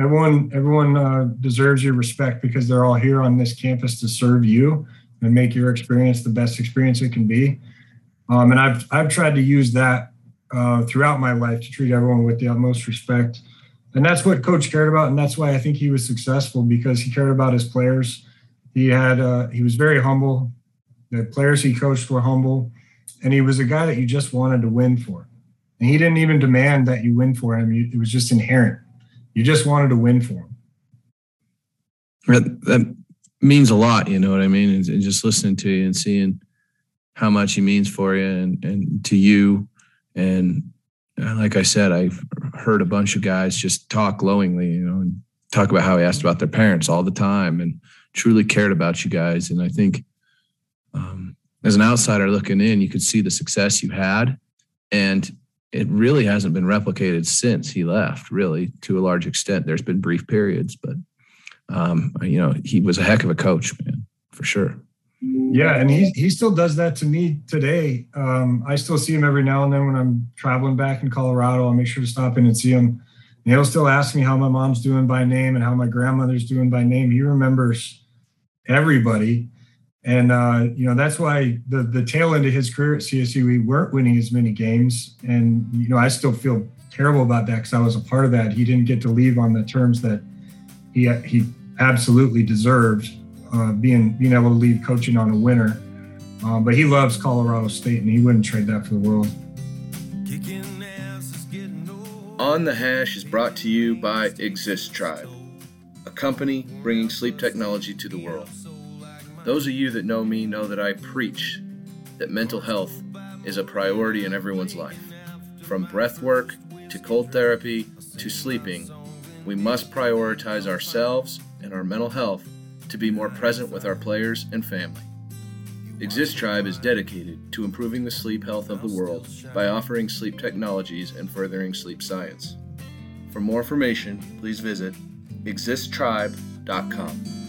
everyone 0.00 0.50
everyone 0.52 0.96
uh, 0.96 1.24
deserves 1.40 1.84
your 1.84 1.94
respect 1.94 2.42
because 2.42 2.68
they're 2.68 2.84
all 2.84 2.94
here 2.94 3.22
on 3.22 3.36
this 3.38 3.54
campus 3.54 4.00
to 4.00 4.08
serve 4.08 4.44
you 4.44 4.86
and 5.20 5.32
make 5.32 5.54
your 5.54 5.70
experience 5.70 6.22
the 6.22 6.30
best 6.30 6.58
experience 6.58 7.00
it 7.00 7.12
can 7.12 7.26
be. 7.26 7.60
Um, 8.28 8.50
and 8.50 8.60
I've 8.60 8.86
I've 8.90 9.08
tried 9.08 9.34
to 9.34 9.40
use 9.40 9.72
that 9.72 10.12
uh, 10.52 10.82
throughout 10.84 11.20
my 11.20 11.32
life 11.32 11.60
to 11.60 11.70
treat 11.70 11.92
everyone 11.92 12.24
with 12.24 12.38
the 12.40 12.48
utmost 12.48 12.86
respect. 12.86 13.40
And 13.94 14.04
that's 14.04 14.24
what 14.24 14.42
Coach 14.42 14.70
cared 14.70 14.88
about, 14.88 15.08
and 15.08 15.18
that's 15.18 15.36
why 15.36 15.50
I 15.50 15.58
think 15.58 15.76
he 15.76 15.90
was 15.90 16.06
successful 16.06 16.62
because 16.62 17.00
he 17.00 17.12
cared 17.12 17.30
about 17.30 17.52
his 17.52 17.64
players. 17.64 18.26
He 18.72 18.88
had 18.88 19.20
uh, 19.20 19.48
he 19.48 19.62
was 19.62 19.74
very 19.74 20.00
humble. 20.00 20.50
The 21.12 21.24
players 21.24 21.62
he 21.62 21.74
coached 21.74 22.10
were 22.10 22.22
humble, 22.22 22.72
and 23.22 23.32
he 23.32 23.42
was 23.42 23.58
a 23.58 23.64
guy 23.64 23.86
that 23.86 23.98
you 23.98 24.06
just 24.06 24.32
wanted 24.32 24.62
to 24.62 24.68
win 24.68 24.96
for. 24.96 25.28
And 25.78 25.88
he 25.88 25.98
didn't 25.98 26.16
even 26.16 26.38
demand 26.38 26.88
that 26.88 27.04
you 27.04 27.14
win 27.14 27.34
for 27.34 27.56
him; 27.56 27.72
it 27.72 27.98
was 27.98 28.10
just 28.10 28.32
inherent. 28.32 28.80
You 29.34 29.44
just 29.44 29.66
wanted 29.66 29.88
to 29.88 29.96
win 29.96 30.20
for 30.20 30.34
him. 30.34 30.56
That, 32.26 32.96
means 33.42 33.70
a 33.70 33.74
lot, 33.74 34.06
you 34.06 34.20
know 34.20 34.30
what 34.30 34.40
I 34.40 34.46
mean? 34.46 34.70
And, 34.70 34.88
and, 34.88 35.02
just 35.02 35.24
listening 35.24 35.56
to 35.56 35.68
you 35.68 35.84
and 35.84 35.96
seeing 35.96 36.40
how 37.14 37.28
much 37.28 37.54
he 37.54 37.60
means 37.60 37.90
for 37.90 38.14
you 38.14 38.24
and, 38.24 38.64
and 38.64 39.04
to 39.06 39.16
you. 39.16 39.68
And 40.14 40.72
like 41.18 41.56
I 41.56 41.62
said, 41.62 41.90
I've 41.90 42.24
heard 42.54 42.80
a 42.80 42.86
bunch 42.86 43.16
of 43.16 43.22
guys 43.22 43.56
just 43.56 43.90
talk 43.90 44.18
glowingly, 44.18 44.68
you 44.68 44.82
know, 44.82 45.00
and 45.00 45.20
talk 45.50 45.70
about 45.70 45.82
how 45.82 45.98
he 45.98 46.04
asked 46.04 46.20
about 46.20 46.38
their 46.38 46.46
parents 46.46 46.88
all 46.88 47.02
the 47.02 47.10
time 47.10 47.60
and 47.60 47.80
truly 48.12 48.44
cared 48.44 48.70
about 48.70 49.04
you 49.04 49.10
guys. 49.10 49.50
And 49.50 49.60
I 49.60 49.68
think 49.68 50.04
um, 50.94 51.36
as 51.64 51.74
an 51.74 51.82
outsider 51.82 52.30
looking 52.30 52.60
in, 52.60 52.80
you 52.80 52.88
could 52.88 53.02
see 53.02 53.20
the 53.20 53.30
success 53.30 53.82
you 53.82 53.90
had. 53.90 54.38
And 54.90 55.30
it 55.72 55.88
really 55.88 56.24
hasn't 56.24 56.54
been 56.54 56.66
replicated 56.66 57.26
since 57.26 57.70
he 57.70 57.84
left, 57.84 58.30
really, 58.30 58.72
to 58.82 58.98
a 58.98 59.00
large 59.00 59.26
extent. 59.26 59.66
There's 59.66 59.82
been 59.82 60.00
brief 60.00 60.26
periods, 60.26 60.76
but 60.76 60.96
um, 61.68 62.12
you 62.20 62.38
know, 62.38 62.54
he 62.64 62.80
was 62.80 62.98
a 62.98 63.02
heck 63.02 63.24
of 63.24 63.30
a 63.30 63.34
coach, 63.34 63.72
man, 63.84 64.04
for 64.32 64.44
sure. 64.44 64.76
Yeah, 65.20 65.76
and 65.76 65.88
he 65.88 66.10
he 66.16 66.30
still 66.30 66.50
does 66.50 66.76
that 66.76 66.96
to 66.96 67.06
me 67.06 67.40
today. 67.46 68.06
Um, 68.14 68.64
I 68.66 68.74
still 68.74 68.98
see 68.98 69.14
him 69.14 69.22
every 69.22 69.44
now 69.44 69.62
and 69.62 69.72
then 69.72 69.86
when 69.86 69.94
I'm 69.94 70.28
traveling 70.36 70.76
back 70.76 71.02
in 71.02 71.10
Colorado. 71.10 71.64
I'll 71.64 71.72
make 71.72 71.86
sure 71.86 72.02
to 72.02 72.08
stop 72.08 72.36
in 72.36 72.46
and 72.46 72.56
see 72.56 72.70
him. 72.70 73.00
And 73.44 73.54
he'll 73.54 73.64
still 73.64 73.88
ask 73.88 74.14
me 74.14 74.22
how 74.22 74.36
my 74.36 74.48
mom's 74.48 74.82
doing 74.82 75.06
by 75.06 75.24
name 75.24 75.54
and 75.54 75.64
how 75.64 75.74
my 75.74 75.86
grandmother's 75.86 76.48
doing 76.48 76.70
by 76.70 76.82
name. 76.82 77.10
He 77.10 77.22
remembers 77.22 78.02
everybody. 78.66 79.48
And 80.04 80.32
uh, 80.32 80.66
you 80.74 80.86
know 80.86 80.94
that's 80.94 81.18
why 81.18 81.58
the 81.68 81.84
the 81.84 82.04
tail 82.04 82.34
end 82.34 82.44
of 82.44 82.52
his 82.52 82.74
career 82.74 82.96
at 82.96 83.02
CSU, 83.02 83.46
we 83.46 83.60
weren't 83.60 83.94
winning 83.94 84.18
as 84.18 84.32
many 84.32 84.50
games, 84.50 85.16
and 85.26 85.68
you 85.72 85.88
know 85.88 85.96
I 85.96 86.08
still 86.08 86.32
feel 86.32 86.66
terrible 86.90 87.22
about 87.22 87.46
that 87.46 87.56
because 87.56 87.72
I 87.72 87.78
was 87.80 87.94
a 87.94 88.00
part 88.00 88.24
of 88.24 88.32
that. 88.32 88.52
He 88.52 88.64
didn't 88.64 88.86
get 88.86 89.00
to 89.02 89.08
leave 89.08 89.38
on 89.38 89.52
the 89.52 89.62
terms 89.62 90.02
that 90.02 90.20
he 90.92 91.08
he 91.24 91.44
absolutely 91.78 92.42
deserved, 92.42 93.10
uh, 93.52 93.72
being 93.72 94.10
being 94.18 94.32
able 94.32 94.48
to 94.48 94.56
leave 94.56 94.82
coaching 94.84 95.16
on 95.16 95.30
a 95.30 95.36
winner. 95.36 95.80
Um, 96.44 96.64
but 96.64 96.74
he 96.74 96.84
loves 96.84 97.16
Colorado 97.16 97.68
State, 97.68 98.02
and 98.02 98.10
he 98.10 98.20
wouldn't 98.20 98.44
trade 98.44 98.66
that 98.66 98.84
for 98.84 98.94
the 98.94 99.08
world. 99.08 99.28
On 102.40 102.64
the 102.64 102.74
Hash 102.74 103.16
is 103.16 103.22
brought 103.22 103.54
to 103.58 103.68
you 103.68 103.94
by 103.94 104.26
Exist 104.40 104.92
Tribe, 104.92 105.28
a 106.06 106.10
company 106.10 106.66
bringing 106.82 107.08
sleep 107.08 107.38
technology 107.38 107.94
to 107.94 108.08
the 108.08 108.18
world. 108.18 108.50
Those 109.44 109.66
of 109.66 109.72
you 109.72 109.90
that 109.90 110.04
know 110.04 110.24
me 110.24 110.46
know 110.46 110.66
that 110.66 110.78
I 110.78 110.92
preach 110.92 111.60
that 112.18 112.30
mental 112.30 112.60
health 112.60 113.02
is 113.44 113.56
a 113.56 113.64
priority 113.64 114.24
in 114.24 114.32
everyone's 114.32 114.76
life. 114.76 115.00
From 115.62 115.84
breath 115.84 116.22
work 116.22 116.54
to 116.90 116.98
cold 116.98 117.32
therapy 117.32 117.86
to 118.18 118.30
sleeping, 118.30 118.88
we 119.44 119.56
must 119.56 119.90
prioritize 119.90 120.68
ourselves 120.68 121.40
and 121.60 121.72
our 121.72 121.82
mental 121.82 122.10
health 122.10 122.46
to 122.88 122.96
be 122.96 123.10
more 123.10 123.30
present 123.30 123.70
with 123.70 123.84
our 123.84 123.96
players 123.96 124.46
and 124.52 124.64
family. 124.64 125.02
Exist 126.00 126.36
Tribe 126.36 126.66
is 126.66 126.78
dedicated 126.78 127.52
to 127.52 127.64
improving 127.64 128.04
the 128.04 128.10
sleep 128.10 128.44
health 128.44 128.70
of 128.70 128.80
the 128.80 128.94
world 128.94 129.26
by 129.52 129.68
offering 129.68 130.08
sleep 130.08 130.38
technologies 130.38 131.16
and 131.16 131.30
furthering 131.30 131.74
sleep 131.74 132.02
science. 132.02 132.56
For 133.32 133.40
more 133.40 133.60
information, 133.60 134.20
please 134.38 134.60
visit 134.60 134.94
existtribe.com. 135.44 137.41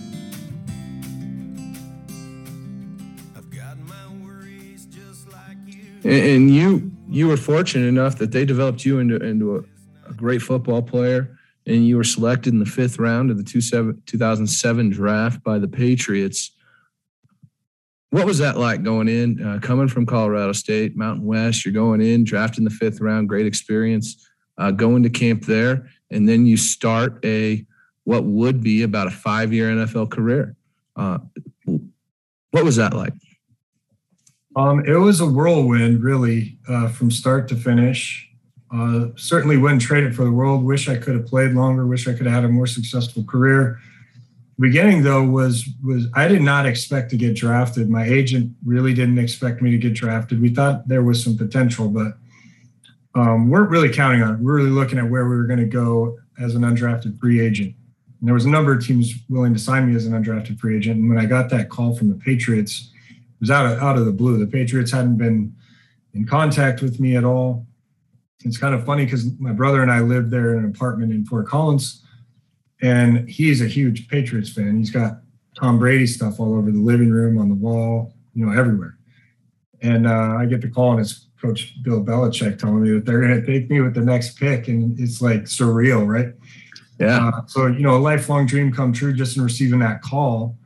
and 6.04 6.54
you 6.54 6.92
you 7.10 7.28
were 7.28 7.38
fortunate 7.38 7.88
enough 7.88 8.18
that 8.18 8.32
they 8.32 8.46
developed 8.46 8.86
you 8.86 9.00
into 9.00 9.18
into 9.18 9.58
a, 9.58 10.10
a 10.10 10.14
great 10.14 10.42
football 10.42 10.82
player, 10.82 11.38
and 11.66 11.88
you 11.88 11.98
were 11.98 12.04
selected 12.04 12.54
in 12.54 12.60
the 12.60 12.66
fifth 12.66 13.00
round 13.00 13.32
of 13.32 13.38
the 13.38 13.44
2007 13.44 14.90
draft 14.90 15.44
by 15.44 15.60
the 15.60 15.68
Patriots. 15.68 16.52
What 18.10 18.26
was 18.26 18.38
that 18.38 18.58
like 18.58 18.84
going 18.84 19.08
in, 19.08 19.44
uh, 19.44 19.60
coming 19.60 19.88
from 19.88 20.06
Colorado 20.06 20.52
State, 20.52 20.96
Mountain 20.96 21.26
West? 21.26 21.66
You're 21.66 21.74
going 21.74 22.00
in, 22.00 22.24
drafting 22.24 22.64
the 22.64 22.70
fifth 22.70 23.02
round, 23.02 23.28
great 23.28 23.48
experience, 23.48 24.30
uh, 24.60 24.70
going 24.70 25.02
to 25.04 25.10
camp 25.10 25.46
there, 25.46 25.90
and 26.12 26.30
then 26.30 26.46
you 26.46 26.58
start 26.58 27.24
a 27.26 27.66
what 28.04 28.26
would 28.26 28.62
be 28.62 28.84
about 28.84 29.08
a 29.08 29.12
five 29.12 29.54
year 29.54 29.70
NFL 29.70 30.12
career. 30.12 30.56
Uh, 30.96 31.20
what 32.52 32.64
was 32.64 32.76
that 32.76 32.94
like? 32.94 33.14
Um, 34.56 34.86
it 34.86 34.96
was 34.96 35.20
a 35.20 35.26
whirlwind, 35.26 36.04
really, 36.04 36.58
uh, 36.68 36.88
from 36.90 37.10
start 37.10 37.48
to 37.50 37.56
finish. 37.56 38.30
Uh, 38.74 39.08
certainly 39.16 39.58
wouldn't 39.58 39.82
trade 39.82 40.04
it 40.04 40.14
for 40.14 40.24
the 40.24 40.32
world. 40.32 40.64
Wish 40.64 40.90
I 40.90 40.98
could 40.98 41.16
have 41.16 41.26
played 41.26 41.52
longer. 41.52 41.86
Wish 41.86 42.08
I 42.08 42.14
could 42.14 42.26
have 42.26 42.36
had 42.36 42.46
a 42.46 42.50
more 42.50 42.68
successful 42.68 43.24
career. 43.24 43.80
Beginning 44.60 45.02
though 45.02 45.24
was 45.24 45.68
was 45.84 46.08
I 46.14 46.28
did 46.28 46.42
not 46.42 46.66
expect 46.66 47.10
to 47.12 47.18
get 47.18 47.36
drafted. 47.36 47.90
My 47.90 48.06
agent 48.06 48.56
really 48.66 48.94
didn't 48.94 49.18
expect 49.18 49.62
me 49.62 49.72
to 49.72 49.78
get 49.78 49.94
drafted. 49.94 50.42
We 50.42 50.50
thought 50.50 50.88
there 50.88 51.04
was 51.04 51.24
some 51.24 51.38
potential, 51.38 51.90
but 51.90 52.18
um, 53.16 53.50
weren't 53.50 53.70
really 53.70 53.90
counting 53.92 54.22
on 54.22 54.36
it. 54.36 54.40
We 54.40 54.46
we're 54.46 54.58
really 54.58 54.70
looking 54.70 55.00
at 55.00 55.10
where 55.10 55.28
we 55.28 55.36
were 55.36 55.46
going 55.46 55.60
to 55.60 55.66
go 55.66 56.18
as 56.40 56.56
an 56.56 56.62
undrafted 56.62 57.20
free 57.20 57.42
agent. 57.42 57.76
And 58.20 58.28
there 58.28 58.34
was 58.34 58.46
a 58.46 58.50
number 58.50 58.74
of 58.74 58.86
teams 58.86 59.14
willing 59.28 59.54
to 59.54 59.60
sign 59.60 59.90
me 59.90 59.96
as 59.96 60.06
an 60.06 60.14
undrafted 60.14 60.60
free 60.60 60.78
agent. 60.78 61.00
And 61.00 61.10
when 61.10 61.18
I 61.18 61.26
got 61.26 61.50
that 61.50 61.70
call 61.70 61.96
from 61.96 62.10
the 62.10 62.16
Patriots, 62.16 62.92
was 63.44 63.52
out 63.52 63.66
of 63.66 63.78
out 63.80 63.98
of 63.98 64.06
the 64.06 64.12
blue. 64.12 64.38
The 64.38 64.50
Patriots 64.50 64.92
hadn't 64.92 65.18
been 65.18 65.54
in 66.14 66.26
contact 66.26 66.82
with 66.82 67.00
me 67.00 67.18
at 67.18 67.26
all. 67.26 67.68
It's 68.46 68.58
kind 68.58 68.74
of 68.74 68.86
funny 68.86 69.04
because 69.04 69.38
my 69.38 69.52
brother 69.52 69.82
and 69.82 69.92
I 69.92 70.00
lived 70.00 70.32
there 70.32 70.54
in 70.54 70.64
an 70.64 70.70
apartment 70.70 71.12
in 71.12 71.26
Fort 71.26 71.48
Collins, 71.48 72.06
and 72.82 73.30
he's 73.30 73.62
a 73.62 73.68
huge 73.68 74.08
Patriots 74.08 74.52
fan. 74.52 74.78
He's 74.78 74.92
got 74.92 75.18
Tom 75.60 75.78
Brady 75.78 76.08
stuff 76.08 76.40
all 76.40 76.54
over 76.56 76.72
the 76.72 76.80
living 76.80 77.10
room, 77.10 77.38
on 77.38 77.50
the 77.50 77.56
wall, 77.56 78.14
you 78.34 78.46
know, 78.46 78.58
everywhere. 78.58 78.98
And 79.82 80.08
uh, 80.08 80.38
I 80.40 80.46
get 80.46 80.62
the 80.62 80.70
call, 80.70 80.92
and 80.92 81.02
it's 81.02 81.28
Coach 81.42 81.84
Bill 81.84 82.02
Belichick 82.02 82.58
telling 82.58 82.84
me 82.84 82.92
that 82.92 83.06
they're 83.06 83.20
going 83.20 83.42
to 83.42 83.46
take 83.46 83.70
me 83.70 83.82
with 83.82 83.94
the 83.94 84.02
next 84.02 84.40
pick, 84.40 84.70
and 84.70 84.98
it's 84.98 85.22
like 85.22 85.44
surreal, 85.44 86.08
right? 86.08 86.34
Yeah. 86.98 87.28
Uh, 87.28 87.46
so 87.48 87.68
you 87.68 87.82
know, 87.82 87.98
a 87.98 88.00
lifelong 88.00 88.46
dream 88.46 88.72
come 88.72 88.94
true 88.94 89.12
just 89.12 89.36
in 89.36 89.44
receiving 89.44 89.80
that 89.80 90.02
call, 90.02 90.58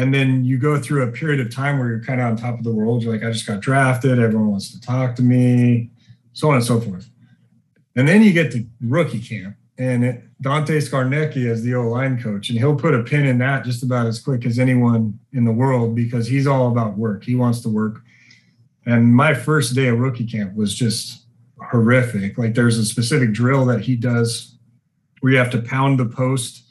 and 0.00 0.14
then 0.14 0.46
you 0.46 0.56
go 0.56 0.80
through 0.80 1.02
a 1.02 1.12
period 1.12 1.40
of 1.40 1.54
time 1.54 1.78
where 1.78 1.88
you're 1.88 2.02
kind 2.02 2.22
of 2.22 2.26
on 2.28 2.36
top 2.36 2.56
of 2.56 2.64
the 2.64 2.72
world. 2.72 3.02
You're 3.02 3.12
like, 3.12 3.22
I 3.22 3.30
just 3.30 3.46
got 3.46 3.60
drafted. 3.60 4.18
Everyone 4.18 4.50
wants 4.50 4.72
to 4.72 4.80
talk 4.80 5.14
to 5.16 5.22
me, 5.22 5.90
so 6.32 6.48
on 6.48 6.54
and 6.54 6.64
so 6.64 6.80
forth. 6.80 7.10
And 7.94 8.08
then 8.08 8.22
you 8.22 8.32
get 8.32 8.50
to 8.52 8.64
rookie 8.80 9.20
camp, 9.20 9.56
and 9.76 10.02
it, 10.02 10.22
Dante 10.40 10.78
Scarnecchia 10.78 11.44
is 11.44 11.62
the 11.62 11.74
O 11.74 11.86
line 11.86 12.20
coach, 12.20 12.48
and 12.48 12.58
he'll 12.58 12.76
put 12.76 12.94
a 12.94 13.02
pin 13.02 13.26
in 13.26 13.36
that 13.38 13.62
just 13.66 13.82
about 13.82 14.06
as 14.06 14.18
quick 14.18 14.46
as 14.46 14.58
anyone 14.58 15.18
in 15.34 15.44
the 15.44 15.52
world 15.52 15.94
because 15.94 16.26
he's 16.26 16.46
all 16.46 16.68
about 16.68 16.96
work. 16.96 17.22
He 17.22 17.34
wants 17.34 17.60
to 17.60 17.68
work. 17.68 18.00
And 18.86 19.14
my 19.14 19.34
first 19.34 19.74
day 19.74 19.88
of 19.88 19.98
rookie 19.98 20.26
camp 20.26 20.54
was 20.56 20.74
just 20.74 21.26
horrific. 21.70 22.38
Like 22.38 22.54
there's 22.54 22.78
a 22.78 22.86
specific 22.86 23.32
drill 23.32 23.66
that 23.66 23.82
he 23.82 23.96
does 23.96 24.56
where 25.20 25.32
you 25.32 25.38
have 25.38 25.50
to 25.50 25.60
pound 25.60 25.98
the 25.98 26.06
post 26.06 26.69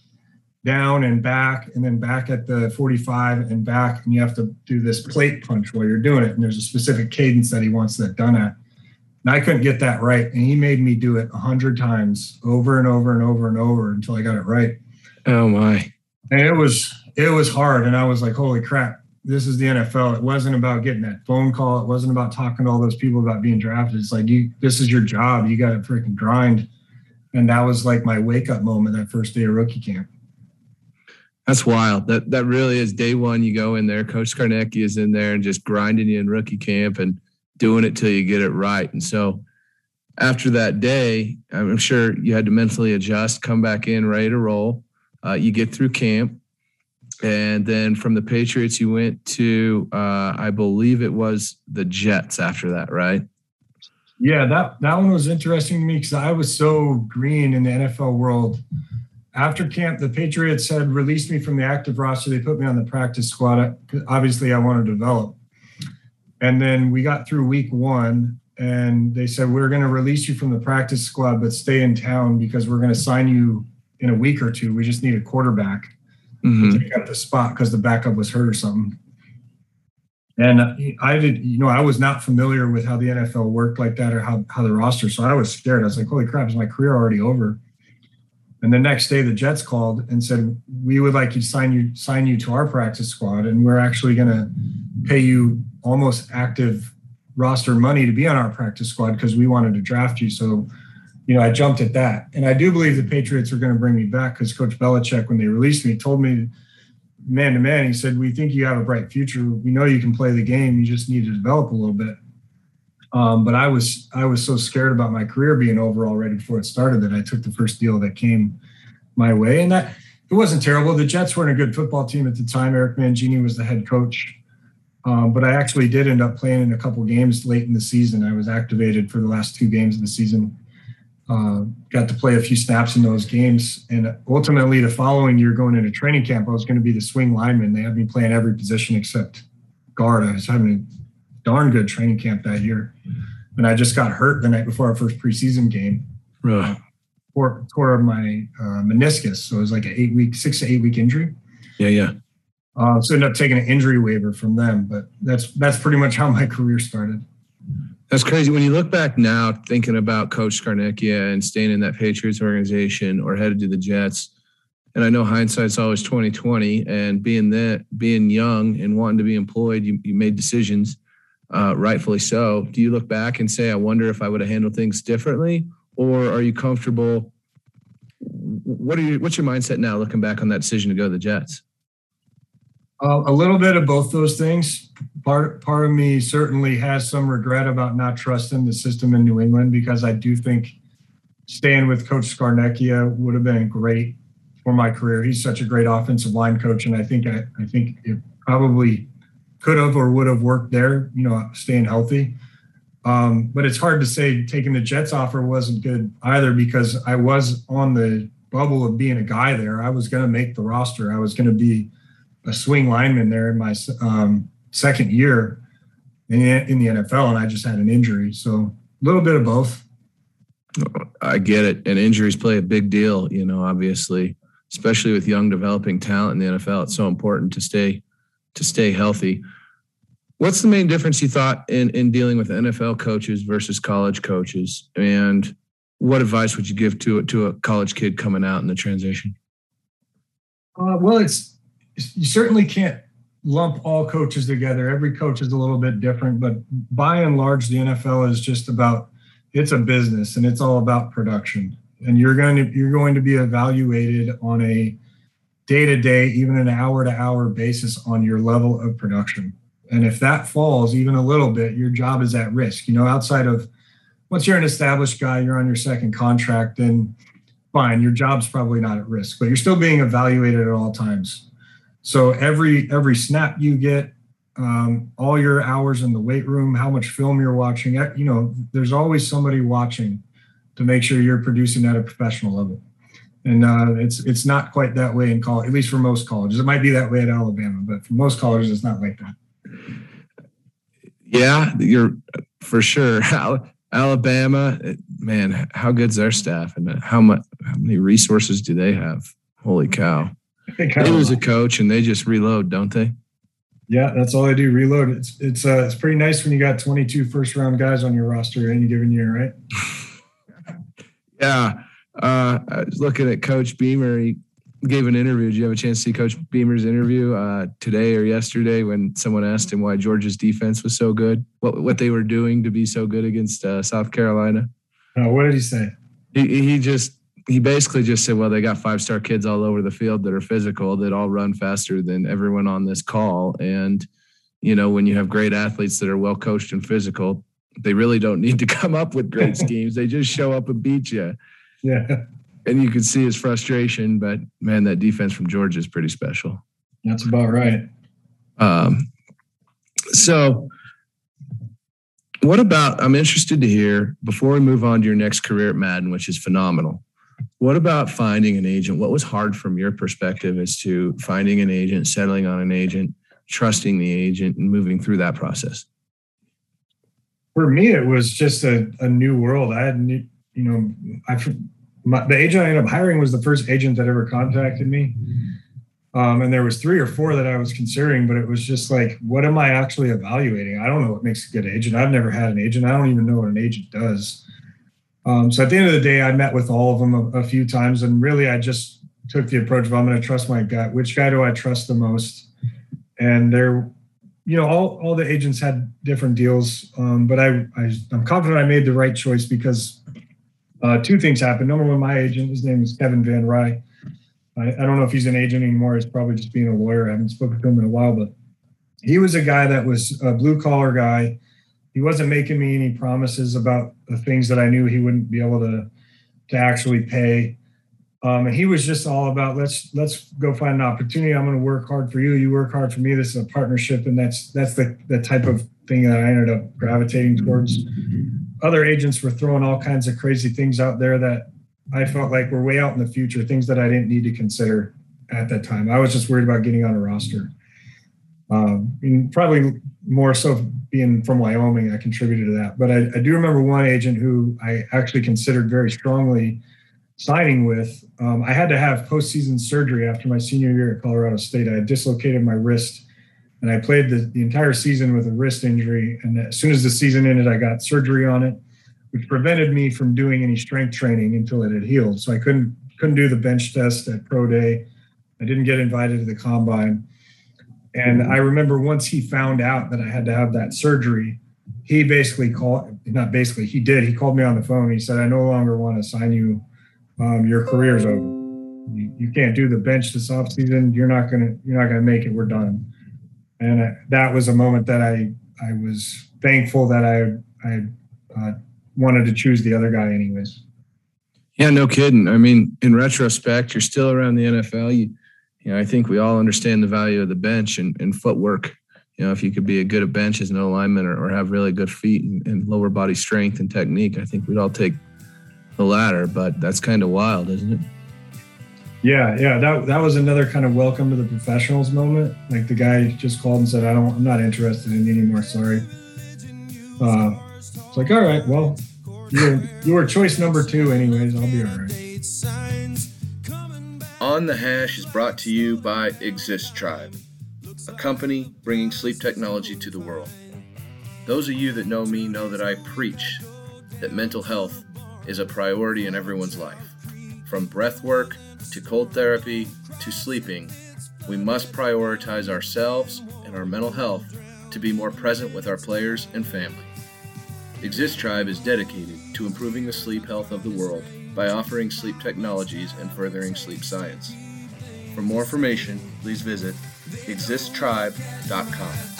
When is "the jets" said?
51.67-52.37, 89.21-89.61, 120.95-121.35, 163.67-164.29, 181.09-181.63, 204.73-205.13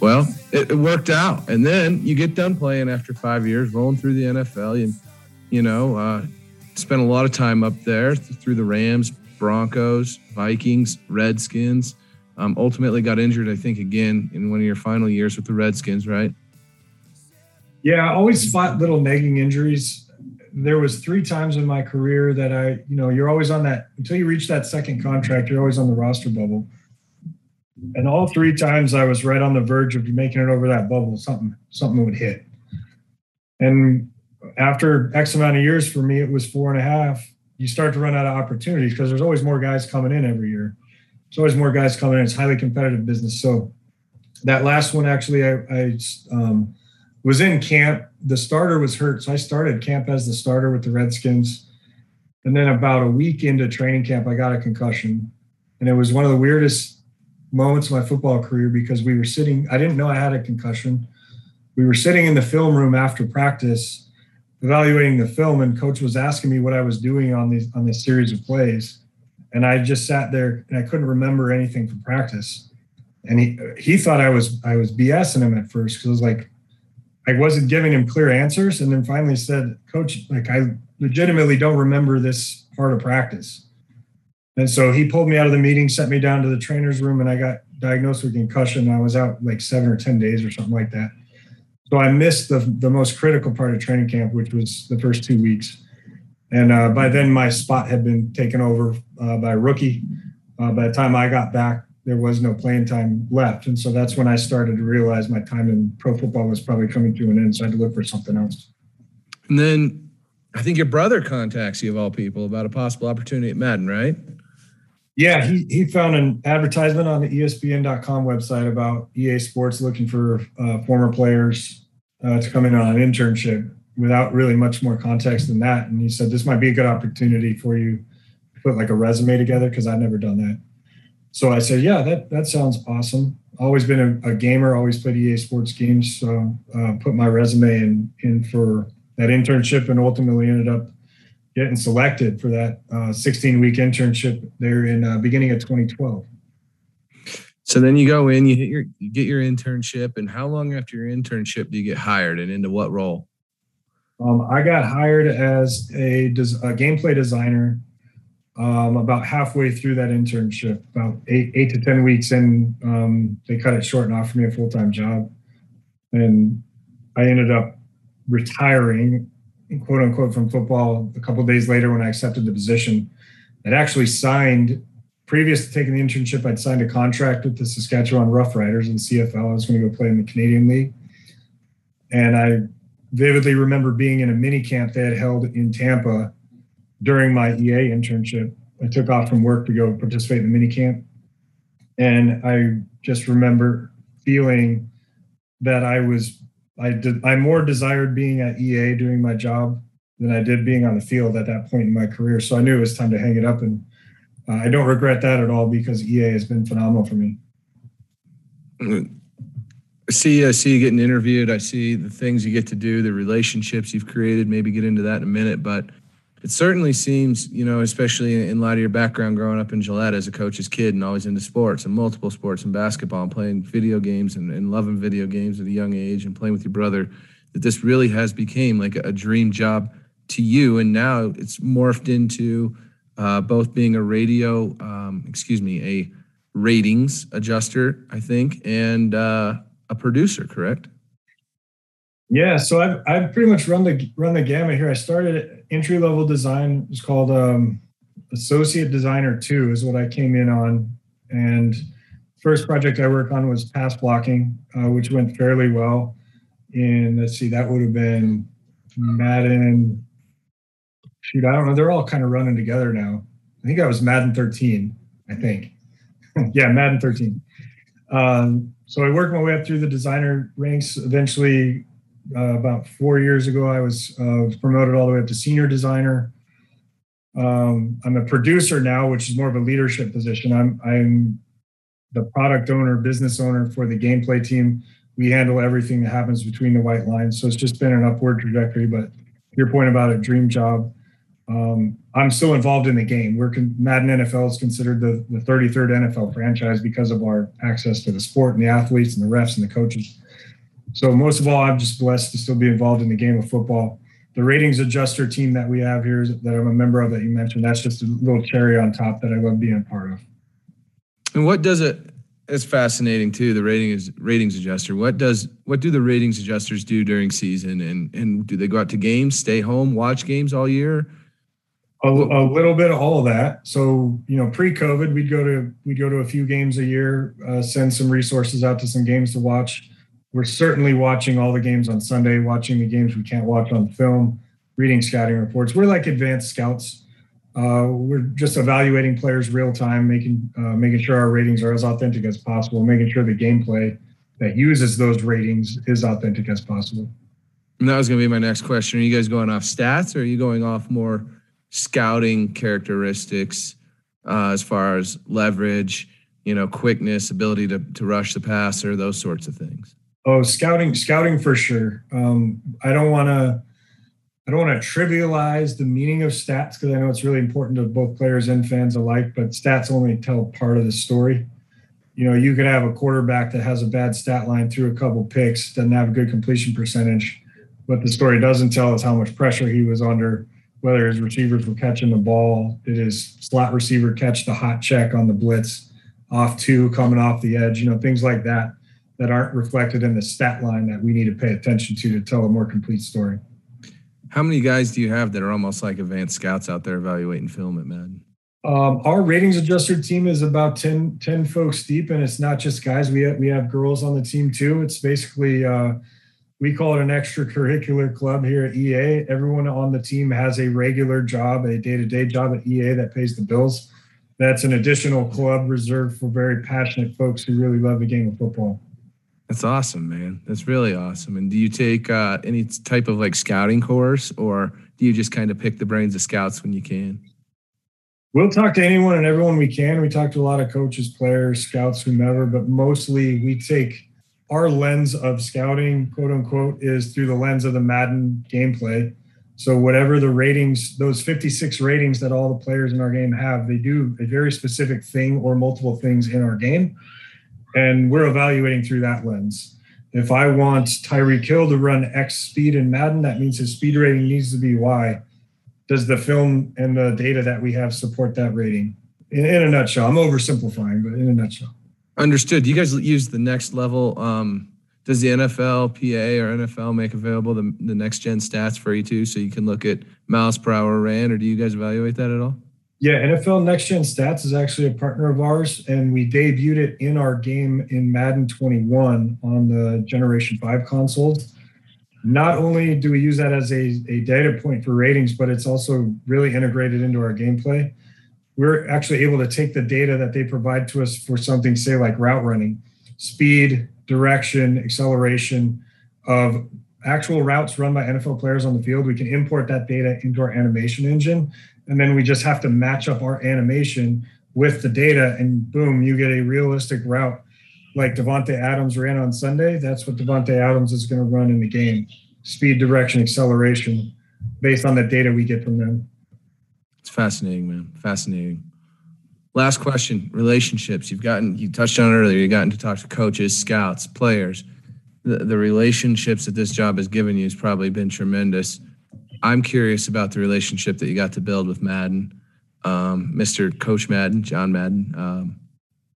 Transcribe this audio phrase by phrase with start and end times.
[0.00, 1.48] Well, it, worked out.
[1.48, 4.78] And then you get done playing after five years, rolling through the NFL.
[4.78, 4.92] You,
[5.50, 6.22] you know, uh,
[6.74, 11.94] spent a lot of time up there th- through the Rams, Broncos, Vikings, Redskins.
[12.38, 15.54] Um, ultimately got injured, I think, again in one of your final years with the
[15.54, 16.34] Redskins, right?
[17.82, 20.10] Yeah, I always fought little nagging injuries.
[20.52, 23.88] There was three times in my career that I, you know, you're always on that
[23.96, 26.66] until you reach that second contract, you're always on the roster bubble.
[27.94, 30.88] And all three times I was right on the verge of making it over that
[30.88, 32.44] bubble, something something would hit.
[33.60, 34.10] And
[34.56, 37.26] after X amount of years, for me, it was four and a half.
[37.58, 40.50] You start to run out of opportunities because there's always more guys coming in every
[40.50, 40.76] year.
[41.28, 42.24] There's always more guys coming in.
[42.24, 43.40] It's highly competitive business.
[43.40, 43.72] So
[44.44, 45.98] that last one, actually, I, I
[46.30, 46.74] um,
[47.24, 48.06] was in camp.
[48.24, 51.68] The starter was hurt, so I started camp as the starter with the Redskins.
[52.44, 55.32] And then about a week into training camp, I got a concussion,
[55.80, 57.00] and it was one of the weirdest
[57.50, 59.66] moments of my football career because we were sitting.
[59.70, 61.08] I didn't know I had a concussion.
[61.76, 64.05] We were sitting in the film room after practice,
[64.62, 67.86] evaluating the film, and coach was asking me what I was doing on these on
[67.86, 69.00] this series of plays,
[69.52, 72.70] and I just sat there and I couldn't remember anything from practice.
[73.24, 76.22] And he he thought I was I was BSing him at first because I was
[76.22, 76.50] like
[77.28, 81.76] I wasn't giving him clear answers, and then finally said, "Coach, like I legitimately don't
[81.76, 83.66] remember this part of practice."
[84.56, 87.02] And so he pulled me out of the meeting, sent me down to the trainer's
[87.02, 88.88] room, and I got diagnosed with concussion.
[88.88, 91.10] I was out like seven or ten days or something like that.
[91.90, 95.24] So I missed the the most critical part of training camp, which was the first
[95.24, 95.82] two weeks.
[96.52, 100.02] And uh, by then, my spot had been taken over uh, by a rookie.
[100.58, 103.66] Uh, by the time I got back, there was no playing time left.
[103.66, 106.86] And so that's when I started to realize my time in pro football was probably
[106.86, 107.56] coming to an end.
[107.56, 108.72] So I had to look for something else.
[109.48, 110.10] And then
[110.54, 113.88] I think your brother contacts you of all people about a possible opportunity at Madden,
[113.88, 114.16] right?
[115.16, 120.46] Yeah, he, he found an advertisement on the ESPN.com website about EA Sports looking for
[120.58, 121.86] uh, former players
[122.22, 125.88] uh, to come in on an internship without really much more context than that.
[125.88, 128.04] And he said, This might be a good opportunity for you
[128.54, 130.60] to put like a resume together because I've never done that.
[131.36, 133.38] So I said, yeah, that that sounds awesome.
[133.58, 136.18] Always been a, a gamer, always played EA Sports games.
[136.18, 140.88] So uh, put my resume in in for that internship, and ultimately ended up
[141.56, 146.24] getting selected for that uh, 16 week internship there in uh, beginning of 2012.
[147.64, 150.74] So then you go in, you hit your, you get your internship, and how long
[150.74, 153.26] after your internship do you get hired, and into what role?
[154.20, 157.80] Um, I got hired as a, des- a gameplay designer
[158.56, 163.58] um, about halfway through that internship, about eight eight to ten weeks in, um, they
[163.58, 165.28] cut it short and offered me a full time job,
[166.12, 166.62] and
[167.16, 167.76] I ended up
[168.28, 169.28] retiring,
[169.84, 173.10] quote unquote, from football a couple days later when I accepted the position.
[173.64, 174.84] I'd actually signed
[175.26, 176.46] previous to taking the internship.
[176.46, 179.50] I'd signed a contract with the Saskatchewan Roughriders in the CFL.
[179.50, 180.94] I was going to go play in the Canadian League,
[182.12, 182.58] and I
[183.12, 186.32] vividly remember being in a mini camp they had held in Tampa
[187.02, 188.54] during my EA internship.
[188.82, 191.04] I took off from work to go participate in the mini camp.
[191.98, 193.90] And I just remember
[194.22, 194.90] feeling
[195.62, 196.42] that I was,
[196.78, 199.82] I did, I more desired being at EA doing my job
[200.18, 202.40] than I did being on the field at that point in my career.
[202.40, 203.62] So I knew it was time to hang it up.
[203.62, 203.84] And
[204.48, 207.36] uh, I don't regret that at all because EA has been phenomenal for me.
[208.80, 211.50] I see, I see you getting interviewed.
[211.50, 214.48] I see the things you get to do, the relationships you've created.
[214.48, 215.86] Maybe get into that in a minute, but
[216.42, 220.14] it certainly seems, you know, especially in light of your background growing up in Gillette
[220.14, 223.62] as a coach's kid and always into sports and multiple sports and basketball and playing
[223.62, 226.72] video games and, and loving video games at a young age and playing with your
[226.72, 227.10] brother,
[227.52, 229.92] that this really has became like a, dream job
[230.28, 230.78] to you.
[230.78, 232.76] And now it's morphed into
[233.16, 236.12] uh, both being a radio, um, excuse me, a
[236.52, 239.54] ratings adjuster, I think, and uh,
[239.88, 240.88] a producer, correct?
[242.28, 244.90] Yeah, so I've I've pretty much run the run the gamut here.
[244.90, 246.86] I started entry level design.
[246.90, 247.80] It's called um,
[248.32, 250.90] associate designer two is what I came in on,
[251.30, 251.74] and
[252.42, 256.16] first project I worked on was pass blocking, uh, which went fairly well.
[256.74, 258.48] And let's see, that would have been
[258.96, 260.04] Madden.
[261.20, 261.74] Shoot, I don't know.
[261.74, 263.24] They're all kind of running together now.
[263.64, 264.96] I think I was Madden 13.
[265.28, 265.72] I think.
[266.52, 267.40] yeah, Madden 13.
[268.12, 270.96] Um, so I worked my way up through the designer ranks.
[270.96, 271.84] Eventually,
[272.34, 275.66] uh, about four years ago, I was uh, promoted all the way up to senior
[275.66, 276.32] designer.
[277.36, 280.52] Um, I'm a producer now, which is more of a leadership position.
[280.52, 281.38] I'm I'm
[282.12, 284.82] the product owner, business owner for the gameplay team.
[285.16, 287.40] We handle everything that happens between the white lines.
[287.40, 288.86] So it's just been an upward trajectory.
[288.86, 289.10] But
[289.52, 290.92] your point about a dream job,
[291.48, 293.36] um, I'm still involved in the game.
[293.36, 298.02] We're con- Madden NFL is considered the, the 33rd NFL franchise because of our access
[298.04, 300.18] to the sport and the athletes and the refs and the coaches.
[300.96, 303.50] So most of all, I'm just blessed to still be involved in the game of
[303.50, 304.00] football.
[304.34, 307.28] The ratings adjuster team that we have here that I'm a member of that you
[307.28, 310.20] mentioned, that's just a little cherry on top that I love being a part of.
[311.34, 312.00] And what does it?
[312.48, 313.52] It's fascinating too.
[313.52, 314.96] The rating is ratings adjuster.
[314.96, 317.82] What does what do the ratings adjusters do during season?
[317.82, 321.10] And and do they go out to games, stay home, watch games all year?
[322.04, 323.66] A, a little bit of all of that.
[323.66, 327.34] So you know, pre-COVID, we'd go to we'd go to a few games a year,
[327.46, 329.90] uh, send some resources out to some games to watch.
[330.36, 333.88] We're certainly watching all the games on Sunday, watching the games we can't watch on
[333.88, 334.38] film,
[334.76, 335.74] reading scouting reports.
[335.74, 337.06] We're like advanced scouts.
[337.56, 341.84] Uh, we're just evaluating players real time, making uh, making sure our ratings are as
[341.84, 343.96] authentic as possible, making sure the gameplay
[344.38, 347.10] that uses those ratings is authentic as possible.
[347.80, 349.00] And that was going to be my next question.
[349.00, 351.24] Are you guys going off stats, or are you going off more
[351.70, 353.76] scouting characteristics
[354.28, 356.10] uh, as far as leverage,
[356.44, 359.96] you know, quickness, ability to to rush the passer, those sorts of things?
[360.28, 362.04] Oh, scouting, scouting for sure.
[362.10, 363.62] Um, I don't want to
[364.48, 367.76] I don't want to trivialize the meaning of stats because I know it's really important
[367.76, 371.46] to both players and fans alike, but stats only tell part of the story.
[372.14, 374.94] You know, you could have a quarterback that has a bad stat line through a
[374.94, 377.42] couple picks, doesn't have a good completion percentage.
[377.86, 380.46] What the story doesn't tell is how much pressure he was under,
[380.80, 385.12] whether his receivers were catching the ball, did his slot receiver catch the hot check
[385.12, 385.92] on the blitz
[386.30, 388.72] off two coming off the edge, you know, things like that
[389.18, 392.20] that aren't reflected in the stat line that we need to pay attention to to
[392.20, 393.38] tell a more complete story.
[394.28, 397.48] How many guys do you have that are almost like advanced scouts out there evaluating
[397.48, 398.20] film at Madden?
[398.64, 402.84] Um, our ratings adjuster team is about 10, 10 folks deep, and it's not just
[402.84, 403.10] guys.
[403.10, 404.82] We have, we have girls on the team too.
[404.82, 405.94] It's basically, uh,
[406.58, 409.24] we call it an extracurricular club here at EA.
[409.28, 412.94] Everyone on the team has a regular job, a day to day job at EA
[412.94, 413.92] that pays the bills.
[414.38, 418.38] That's an additional club reserved for very passionate folks who really love the game of
[418.38, 418.80] football.
[419.48, 420.40] That's awesome, man.
[420.46, 421.36] That's really awesome.
[421.36, 425.30] And do you take uh, any type of like scouting course, or do you just
[425.30, 427.20] kind of pick the brains of scouts when you can?
[428.32, 430.00] We'll talk to anyone and everyone we can.
[430.00, 433.94] We talk to a lot of coaches, players, scouts, whomever, but mostly we take
[434.50, 439.14] our lens of scouting, quote unquote, is through the lens of the Madden gameplay.
[439.54, 443.66] So whatever the ratings, those 56 ratings that all the players in our game have,
[443.66, 446.96] they do a very specific thing or multiple things in our game
[447.76, 449.78] and we're evaluating through that lens.
[450.12, 453.96] If I want Tyreek Hill to run X speed in Madden, that means his speed
[453.96, 455.20] rating needs to be Y.
[455.88, 458.96] Does the film and the data that we have support that rating?
[459.30, 461.74] In, in a nutshell, I'm oversimplifying, but in a nutshell.
[462.16, 462.64] Understood.
[462.64, 464.18] Do you guys use the next level.
[464.18, 464.70] Um,
[465.04, 469.02] does the NFL, PA, or NFL make available the, the next gen stats for you
[469.02, 472.16] too, so you can look at miles per hour ran, or do you guys evaluate
[472.16, 472.56] that at all?
[472.98, 476.96] Yeah, NFL Next Gen Stats is actually a partner of ours, and we debuted it
[476.98, 481.52] in our game in Madden 21 on the Generation 5 consoles.
[482.24, 485.66] Not only do we use that as a, a data point for ratings, but it's
[485.66, 487.92] also really integrated into our gameplay.
[488.56, 491.96] We're actually able to take the data that they provide to us for something, say,
[491.96, 492.82] like route running,
[493.18, 495.84] speed, direction, acceleration
[496.26, 496.66] of
[497.04, 499.04] actual routes run by NFL players on the field.
[499.04, 501.52] We can import that data into our animation engine
[501.88, 506.02] and then we just have to match up our animation with the data and boom
[506.02, 507.40] you get a realistic route.
[507.94, 511.60] Like Davante Adams ran on Sunday that's what Davante Adams is going to run in
[511.60, 512.06] the game.
[512.42, 514.14] Speed direction acceleration
[514.60, 516.08] based on the data we get from them.
[517.00, 518.62] It's fascinating man fascinating.
[519.54, 521.10] Last question relationships.
[521.10, 524.64] You've gotten you touched on it earlier you've gotten to talk to coaches scouts players.
[525.24, 528.80] The, the relationships that this job has given you has probably been tremendous
[529.42, 532.40] I'm curious about the relationship that you got to build with Madden,
[532.84, 533.76] um, Mr.
[533.78, 535.14] Coach Madden, John Madden.
[535.16, 535.60] Um,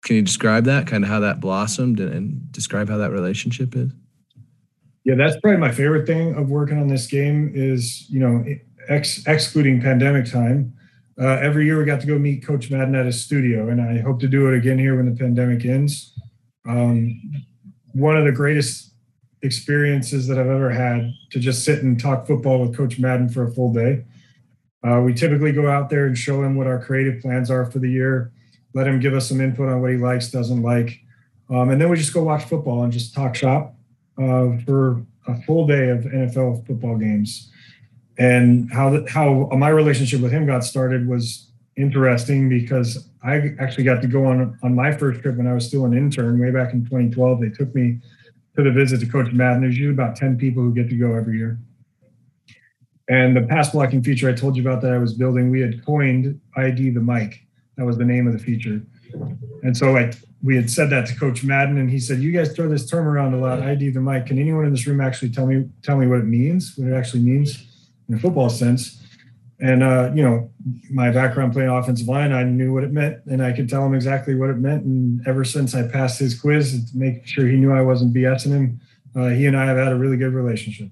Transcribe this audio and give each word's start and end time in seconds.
can 0.02 0.16
you 0.16 0.22
describe 0.22 0.64
that, 0.64 0.86
kind 0.86 1.04
of 1.04 1.10
how 1.10 1.20
that 1.20 1.40
blossomed, 1.40 2.00
and, 2.00 2.12
and, 2.12 2.52
describe 2.52 2.88
how 2.88 2.96
that 2.98 3.10
relationship 3.10 3.76
is? 3.76 3.90
Yeah, 5.04 5.14
that's 5.14 5.38
probably 5.40 5.58
my 5.58 5.72
favorite 5.72 6.06
thing 6.06 6.34
of 6.34 6.50
working 6.50 6.78
on 6.78 6.88
this 6.88 7.06
game 7.06 7.52
is, 7.54 8.08
you 8.08 8.20
know, 8.20 8.44
ex- 8.88 9.26
excluding 9.26 9.80
pandemic 9.80 10.30
time. 10.30 10.74
Uh, 11.20 11.38
every 11.40 11.66
year 11.66 11.78
we 11.78 11.84
got 11.84 12.00
to 12.00 12.06
go 12.06 12.18
meet 12.18 12.44
Coach 12.44 12.70
Madden 12.70 12.94
at 12.94 13.06
his 13.06 13.20
studio, 13.22 13.68
and 13.68 13.80
I 13.80 13.98
hope 13.98 14.20
to 14.20 14.28
do 14.28 14.48
it 14.48 14.56
again 14.56 14.78
here 14.78 14.96
when 14.96 15.06
the 15.06 15.18
pandemic 15.18 15.64
ends. 15.64 16.18
Um, 16.66 17.20
one 17.92 18.16
of 18.16 18.24
the 18.24 18.32
greatest 18.32 18.89
experiences 19.42 20.26
that 20.26 20.38
I've 20.38 20.46
ever 20.46 20.70
had 20.70 21.12
to 21.30 21.38
just 21.38 21.64
sit 21.64 21.82
and 21.82 21.98
talk 21.98 22.26
football 22.26 22.60
with 22.60 22.76
Coach 22.76 22.98
Madden 22.98 23.28
for 23.28 23.44
a 23.44 23.50
full 23.50 23.72
day. 23.72 24.04
Uh, 24.82 25.00
we 25.00 25.14
typically 25.14 25.52
go 25.52 25.68
out 25.68 25.90
there 25.90 26.06
and 26.06 26.16
show 26.16 26.42
him 26.42 26.56
what 26.56 26.66
our 26.66 26.82
creative 26.82 27.20
plans 27.20 27.50
are 27.50 27.66
for 27.66 27.78
the 27.78 27.90
year, 27.90 28.32
let 28.74 28.86
him 28.86 29.00
give 29.00 29.14
us 29.14 29.28
some 29.28 29.40
input 29.40 29.68
on 29.68 29.80
what 29.80 29.90
he 29.90 29.96
likes, 29.96 30.30
doesn't 30.30 30.62
like, 30.62 31.00
um, 31.50 31.70
and 31.70 31.80
then 31.80 31.88
we 31.90 31.96
just 31.96 32.14
go 32.14 32.22
watch 32.22 32.44
football 32.44 32.84
and 32.84 32.92
just 32.92 33.12
talk 33.12 33.34
shop 33.34 33.74
uh, 34.16 34.56
for 34.64 35.04
a 35.26 35.40
full 35.42 35.66
day 35.66 35.88
of 35.88 36.00
NFL 36.04 36.66
football 36.66 36.96
games. 36.96 37.50
And 38.18 38.72
how 38.72 38.90
the, 38.90 39.10
how 39.10 39.48
my 39.56 39.68
relationship 39.68 40.20
with 40.20 40.30
him 40.30 40.46
got 40.46 40.62
started 40.62 41.08
was 41.08 41.50
interesting 41.76 42.48
because 42.48 43.08
I 43.22 43.54
actually 43.58 43.84
got 43.84 44.02
to 44.02 44.08
go 44.08 44.26
on 44.26 44.58
on 44.62 44.74
my 44.74 44.92
first 44.92 45.22
trip 45.22 45.36
when 45.36 45.46
I 45.46 45.54
was 45.54 45.66
still 45.66 45.86
an 45.86 45.96
intern 45.96 46.38
way 46.38 46.50
back 46.50 46.72
in 46.72 46.84
2012. 46.84 47.40
They 47.40 47.48
took 47.48 47.74
me 47.74 47.98
the 48.62 48.70
visit 48.70 49.00
to 49.00 49.06
Coach 49.06 49.32
Madden. 49.32 49.62
There's 49.62 49.76
usually 49.78 49.94
about 49.94 50.16
10 50.16 50.36
people 50.38 50.62
who 50.62 50.74
get 50.74 50.88
to 50.90 50.96
go 50.96 51.14
every 51.14 51.38
year. 51.38 51.58
And 53.08 53.36
the 53.36 53.42
pass 53.42 53.70
blocking 53.70 54.02
feature 54.02 54.28
I 54.28 54.32
told 54.32 54.56
you 54.56 54.62
about 54.62 54.82
that 54.82 54.92
I 54.92 54.98
was 54.98 55.14
building, 55.14 55.50
we 55.50 55.60
had 55.60 55.84
coined 55.84 56.40
ID 56.56 56.90
the 56.90 57.00
Mike. 57.00 57.44
That 57.76 57.84
was 57.84 57.98
the 57.98 58.04
name 58.04 58.26
of 58.26 58.32
the 58.32 58.38
feature. 58.38 58.82
And 59.62 59.76
so 59.76 59.96
I 59.96 60.12
we 60.42 60.56
had 60.56 60.70
said 60.70 60.88
that 60.90 61.06
to 61.06 61.14
Coach 61.16 61.44
Madden, 61.44 61.76
and 61.78 61.90
he 61.90 61.98
said, 61.98 62.20
"You 62.20 62.32
guys 62.32 62.52
throw 62.52 62.68
this 62.68 62.88
term 62.88 63.06
around 63.06 63.34
a 63.34 63.36
lot. 63.36 63.60
ID 63.60 63.90
the 63.90 64.00
Mike. 64.00 64.26
Can 64.26 64.38
anyone 64.38 64.64
in 64.64 64.70
this 64.70 64.86
room 64.86 65.00
actually 65.00 65.30
tell 65.30 65.46
me 65.46 65.68
tell 65.82 65.98
me 65.98 66.06
what 66.06 66.20
it 66.20 66.26
means? 66.26 66.74
What 66.76 66.88
it 66.88 66.94
actually 66.94 67.22
means 67.22 67.66
in 68.08 68.14
a 68.14 68.18
football 68.18 68.48
sense?" 68.48 69.02
And 69.60 69.82
uh, 69.82 70.10
you 70.14 70.22
know, 70.22 70.50
my 70.90 71.10
background 71.10 71.52
playing 71.52 71.68
offensive 71.68 72.08
line, 72.08 72.32
I 72.32 72.44
knew 72.44 72.72
what 72.72 72.82
it 72.82 72.92
meant, 72.92 73.18
and 73.26 73.42
I 73.42 73.52
could 73.52 73.68
tell 73.68 73.84
him 73.84 73.94
exactly 73.94 74.34
what 74.34 74.48
it 74.48 74.56
meant. 74.56 74.84
And 74.84 75.26
ever 75.26 75.44
since 75.44 75.74
I 75.74 75.86
passed 75.86 76.18
his 76.18 76.40
quiz, 76.40 76.90
to 76.90 76.96
make 76.96 77.26
sure 77.26 77.46
he 77.46 77.56
knew 77.56 77.72
I 77.72 77.82
wasn't 77.82 78.14
BSing 78.14 78.50
him, 78.50 78.80
uh, 79.14 79.28
he 79.28 79.46
and 79.46 79.56
I 79.56 79.66
have 79.66 79.76
had 79.76 79.92
a 79.92 79.96
really 79.96 80.16
good 80.16 80.32
relationship. 80.32 80.88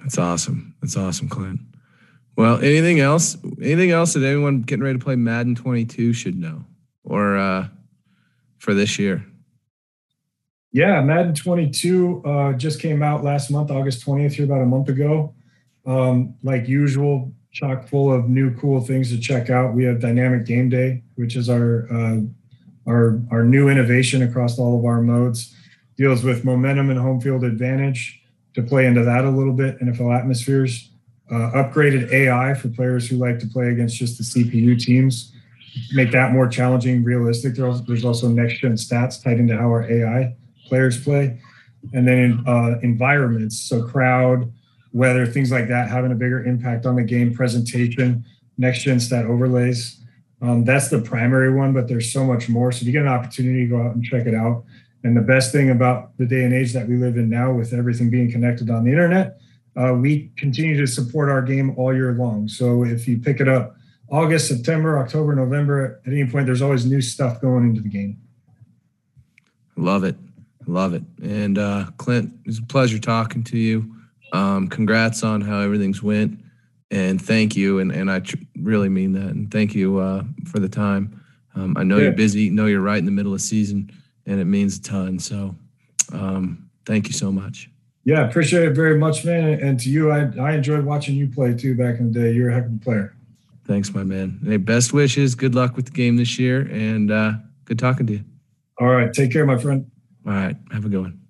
That's 0.00 0.18
awesome. 0.18 0.74
That's 0.82 0.96
awesome, 0.96 1.28
Clint. 1.28 1.60
Well, 2.36 2.58
anything 2.58 3.00
else? 3.00 3.36
Anything 3.60 3.90
else 3.90 4.14
that 4.14 4.24
anyone 4.24 4.62
getting 4.62 4.82
ready 4.82 4.98
to 4.98 5.04
play 5.04 5.16
Madden 5.16 5.54
22 5.54 6.12
should 6.12 6.36
know, 6.36 6.64
or 7.04 7.38
uh, 7.38 7.68
for 8.58 8.74
this 8.74 8.98
year? 8.98 9.24
Yeah, 10.72 11.00
Madden 11.02 11.34
22 11.34 12.22
uh, 12.24 12.52
just 12.54 12.80
came 12.80 13.02
out 13.02 13.22
last 13.22 13.50
month, 13.50 13.70
August 13.70 14.04
20th, 14.06 14.32
here 14.32 14.46
about 14.46 14.62
a 14.62 14.66
month 14.66 14.88
ago. 14.88 15.34
Um, 15.84 16.34
like 16.42 16.66
usual, 16.66 17.32
chock 17.52 17.86
full 17.86 18.12
of 18.12 18.28
new 18.28 18.54
cool 18.56 18.80
things 18.80 19.10
to 19.10 19.18
check 19.18 19.50
out. 19.50 19.74
We 19.74 19.84
have 19.84 20.00
Dynamic 20.00 20.46
Game 20.46 20.68
Day, 20.68 21.02
which 21.16 21.36
is 21.36 21.48
our 21.48 21.86
uh, 21.92 22.20
our 22.86 23.20
our 23.30 23.44
new 23.44 23.68
innovation 23.68 24.22
across 24.22 24.58
all 24.58 24.78
of 24.78 24.84
our 24.84 25.00
modes. 25.00 25.54
Deals 25.96 26.24
with 26.24 26.44
momentum 26.44 26.90
and 26.90 26.98
home 26.98 27.20
field 27.20 27.44
advantage 27.44 28.20
to 28.54 28.62
play 28.62 28.86
into 28.86 29.04
that 29.04 29.24
a 29.24 29.30
little 29.30 29.52
bit. 29.52 29.78
NFL 29.80 30.18
atmospheres, 30.18 30.90
uh, 31.30 31.52
upgraded 31.54 32.10
AI 32.10 32.54
for 32.54 32.68
players 32.68 33.08
who 33.08 33.16
like 33.16 33.38
to 33.38 33.46
play 33.46 33.68
against 33.68 33.96
just 33.96 34.18
the 34.18 34.24
CPU 34.24 34.82
teams 34.82 35.32
make 35.92 36.10
that 36.12 36.32
more 36.32 36.48
challenging, 36.48 37.02
realistic. 37.02 37.54
There's 37.54 38.04
also 38.04 38.28
next 38.28 38.60
gen 38.60 38.74
stats 38.74 39.22
tied 39.22 39.38
into 39.38 39.56
how 39.56 39.66
our 39.66 39.90
AI 39.90 40.34
players 40.66 41.02
play, 41.02 41.40
and 41.92 42.06
then 42.06 42.42
uh, 42.46 42.78
environments, 42.82 43.60
so 43.60 43.86
crowd, 43.86 44.52
weather, 44.92 45.26
things 45.26 45.50
like 45.50 45.68
that, 45.68 45.88
having 45.88 46.12
a 46.12 46.14
bigger 46.14 46.44
impact 46.44 46.86
on 46.86 46.96
the 46.96 47.02
game 47.02 47.34
presentation. 47.34 48.24
Next 48.58 48.82
gen 48.82 49.00
stat 49.00 49.24
overlays. 49.24 49.98
Um, 50.40 50.64
that's 50.64 50.88
the 50.88 51.00
primary 51.00 51.54
one, 51.54 51.72
but 51.72 51.88
there's 51.88 52.12
so 52.12 52.24
much 52.24 52.48
more. 52.48 52.72
So 52.72 52.80
if 52.80 52.86
you 52.86 52.92
get 52.92 53.02
an 53.02 53.08
opportunity, 53.08 53.64
to 53.64 53.66
go 53.66 53.82
out 53.82 53.94
and 53.94 54.04
check 54.04 54.26
it 54.26 54.34
out. 54.34 54.64
And 55.04 55.16
the 55.16 55.22
best 55.22 55.52
thing 55.52 55.70
about 55.70 56.16
the 56.18 56.26
day 56.26 56.44
and 56.44 56.52
age 56.52 56.72
that 56.72 56.88
we 56.88 56.96
live 56.96 57.16
in 57.16 57.28
now, 57.28 57.52
with 57.52 57.72
everything 57.72 58.10
being 58.10 58.30
connected 58.30 58.68
on 58.70 58.84
the 58.84 58.90
internet, 58.90 59.38
uh, 59.76 59.94
we 59.94 60.30
continue 60.36 60.76
to 60.76 60.86
support 60.86 61.28
our 61.28 61.42
game 61.42 61.74
all 61.76 61.94
year 61.94 62.12
long. 62.12 62.48
So 62.48 62.84
if 62.84 63.08
you 63.08 63.18
pick 63.18 63.40
it 63.40 63.48
up 63.48 63.76
August, 64.10 64.48
September, 64.48 64.98
October, 64.98 65.34
November, 65.34 66.00
at 66.04 66.12
any 66.12 66.26
point, 66.26 66.46
there's 66.46 66.60
always 66.60 66.84
new 66.84 67.00
stuff 67.00 67.40
going 67.40 67.64
into 67.64 67.80
the 67.80 67.88
game. 67.88 68.18
Love 69.76 70.04
it. 70.04 70.16
Love 70.66 70.92
it. 70.94 71.02
And 71.22 71.56
uh, 71.56 71.86
Clint, 71.96 72.32
it's 72.44 72.58
a 72.58 72.62
pleasure 72.62 72.98
talking 72.98 73.42
to 73.44 73.58
you. 73.58 73.94
Um, 74.32 74.68
congrats 74.68 75.22
on 75.22 75.40
how 75.40 75.60
everything's 75.60 76.02
went. 76.02 76.40
And 76.90 77.20
thank 77.20 77.56
you. 77.56 77.78
And, 77.78 77.90
and 77.92 78.10
I 78.10 78.20
tr- 78.20 78.36
really 78.58 78.88
mean 78.88 79.12
that. 79.12 79.28
And 79.28 79.50
thank 79.50 79.74
you 79.74 79.98
uh, 79.98 80.24
for 80.46 80.58
the 80.58 80.68
time. 80.68 81.22
Um, 81.54 81.76
I 81.76 81.82
know 81.84 81.96
yeah. 81.96 82.04
you're 82.04 82.12
busy, 82.12 82.50
know 82.50 82.66
you're 82.66 82.80
right 82.80 82.98
in 82.98 83.04
the 83.04 83.10
middle 83.10 83.34
of 83.34 83.40
season, 83.40 83.90
and 84.26 84.40
it 84.40 84.46
means 84.46 84.78
a 84.78 84.82
ton. 84.82 85.18
So 85.18 85.54
um, 86.12 86.70
thank 86.86 87.06
you 87.06 87.12
so 87.12 87.30
much. 87.30 87.68
Yeah, 88.04 88.26
appreciate 88.28 88.64
it 88.64 88.74
very 88.74 88.98
much, 88.98 89.24
man. 89.24 89.60
And 89.60 89.78
to 89.80 89.90
you, 89.90 90.10
I, 90.10 90.30
I 90.40 90.52
enjoyed 90.52 90.84
watching 90.84 91.14
you 91.14 91.28
play 91.28 91.54
too 91.54 91.76
back 91.76 92.00
in 92.00 92.10
the 92.10 92.20
day. 92.20 92.32
You're 92.32 92.50
a 92.50 92.54
heck 92.54 92.66
of 92.66 92.74
a 92.74 92.78
player. 92.78 93.14
Thanks, 93.66 93.94
my 93.94 94.02
man. 94.02 94.40
Hey, 94.44 94.56
best 94.56 94.92
wishes. 94.92 95.34
Good 95.34 95.54
luck 95.54 95.76
with 95.76 95.86
the 95.86 95.92
game 95.92 96.16
this 96.16 96.38
year, 96.38 96.62
and 96.62 97.12
uh, 97.12 97.32
good 97.64 97.78
talking 97.78 98.06
to 98.08 98.14
you. 98.14 98.24
All 98.80 98.88
right. 98.88 99.12
Take 99.12 99.32
care, 99.32 99.46
my 99.46 99.56
friend. 99.56 99.88
All 100.26 100.32
right. 100.32 100.56
Have 100.72 100.84
a 100.84 100.88
good 100.88 101.00
one. 101.00 101.21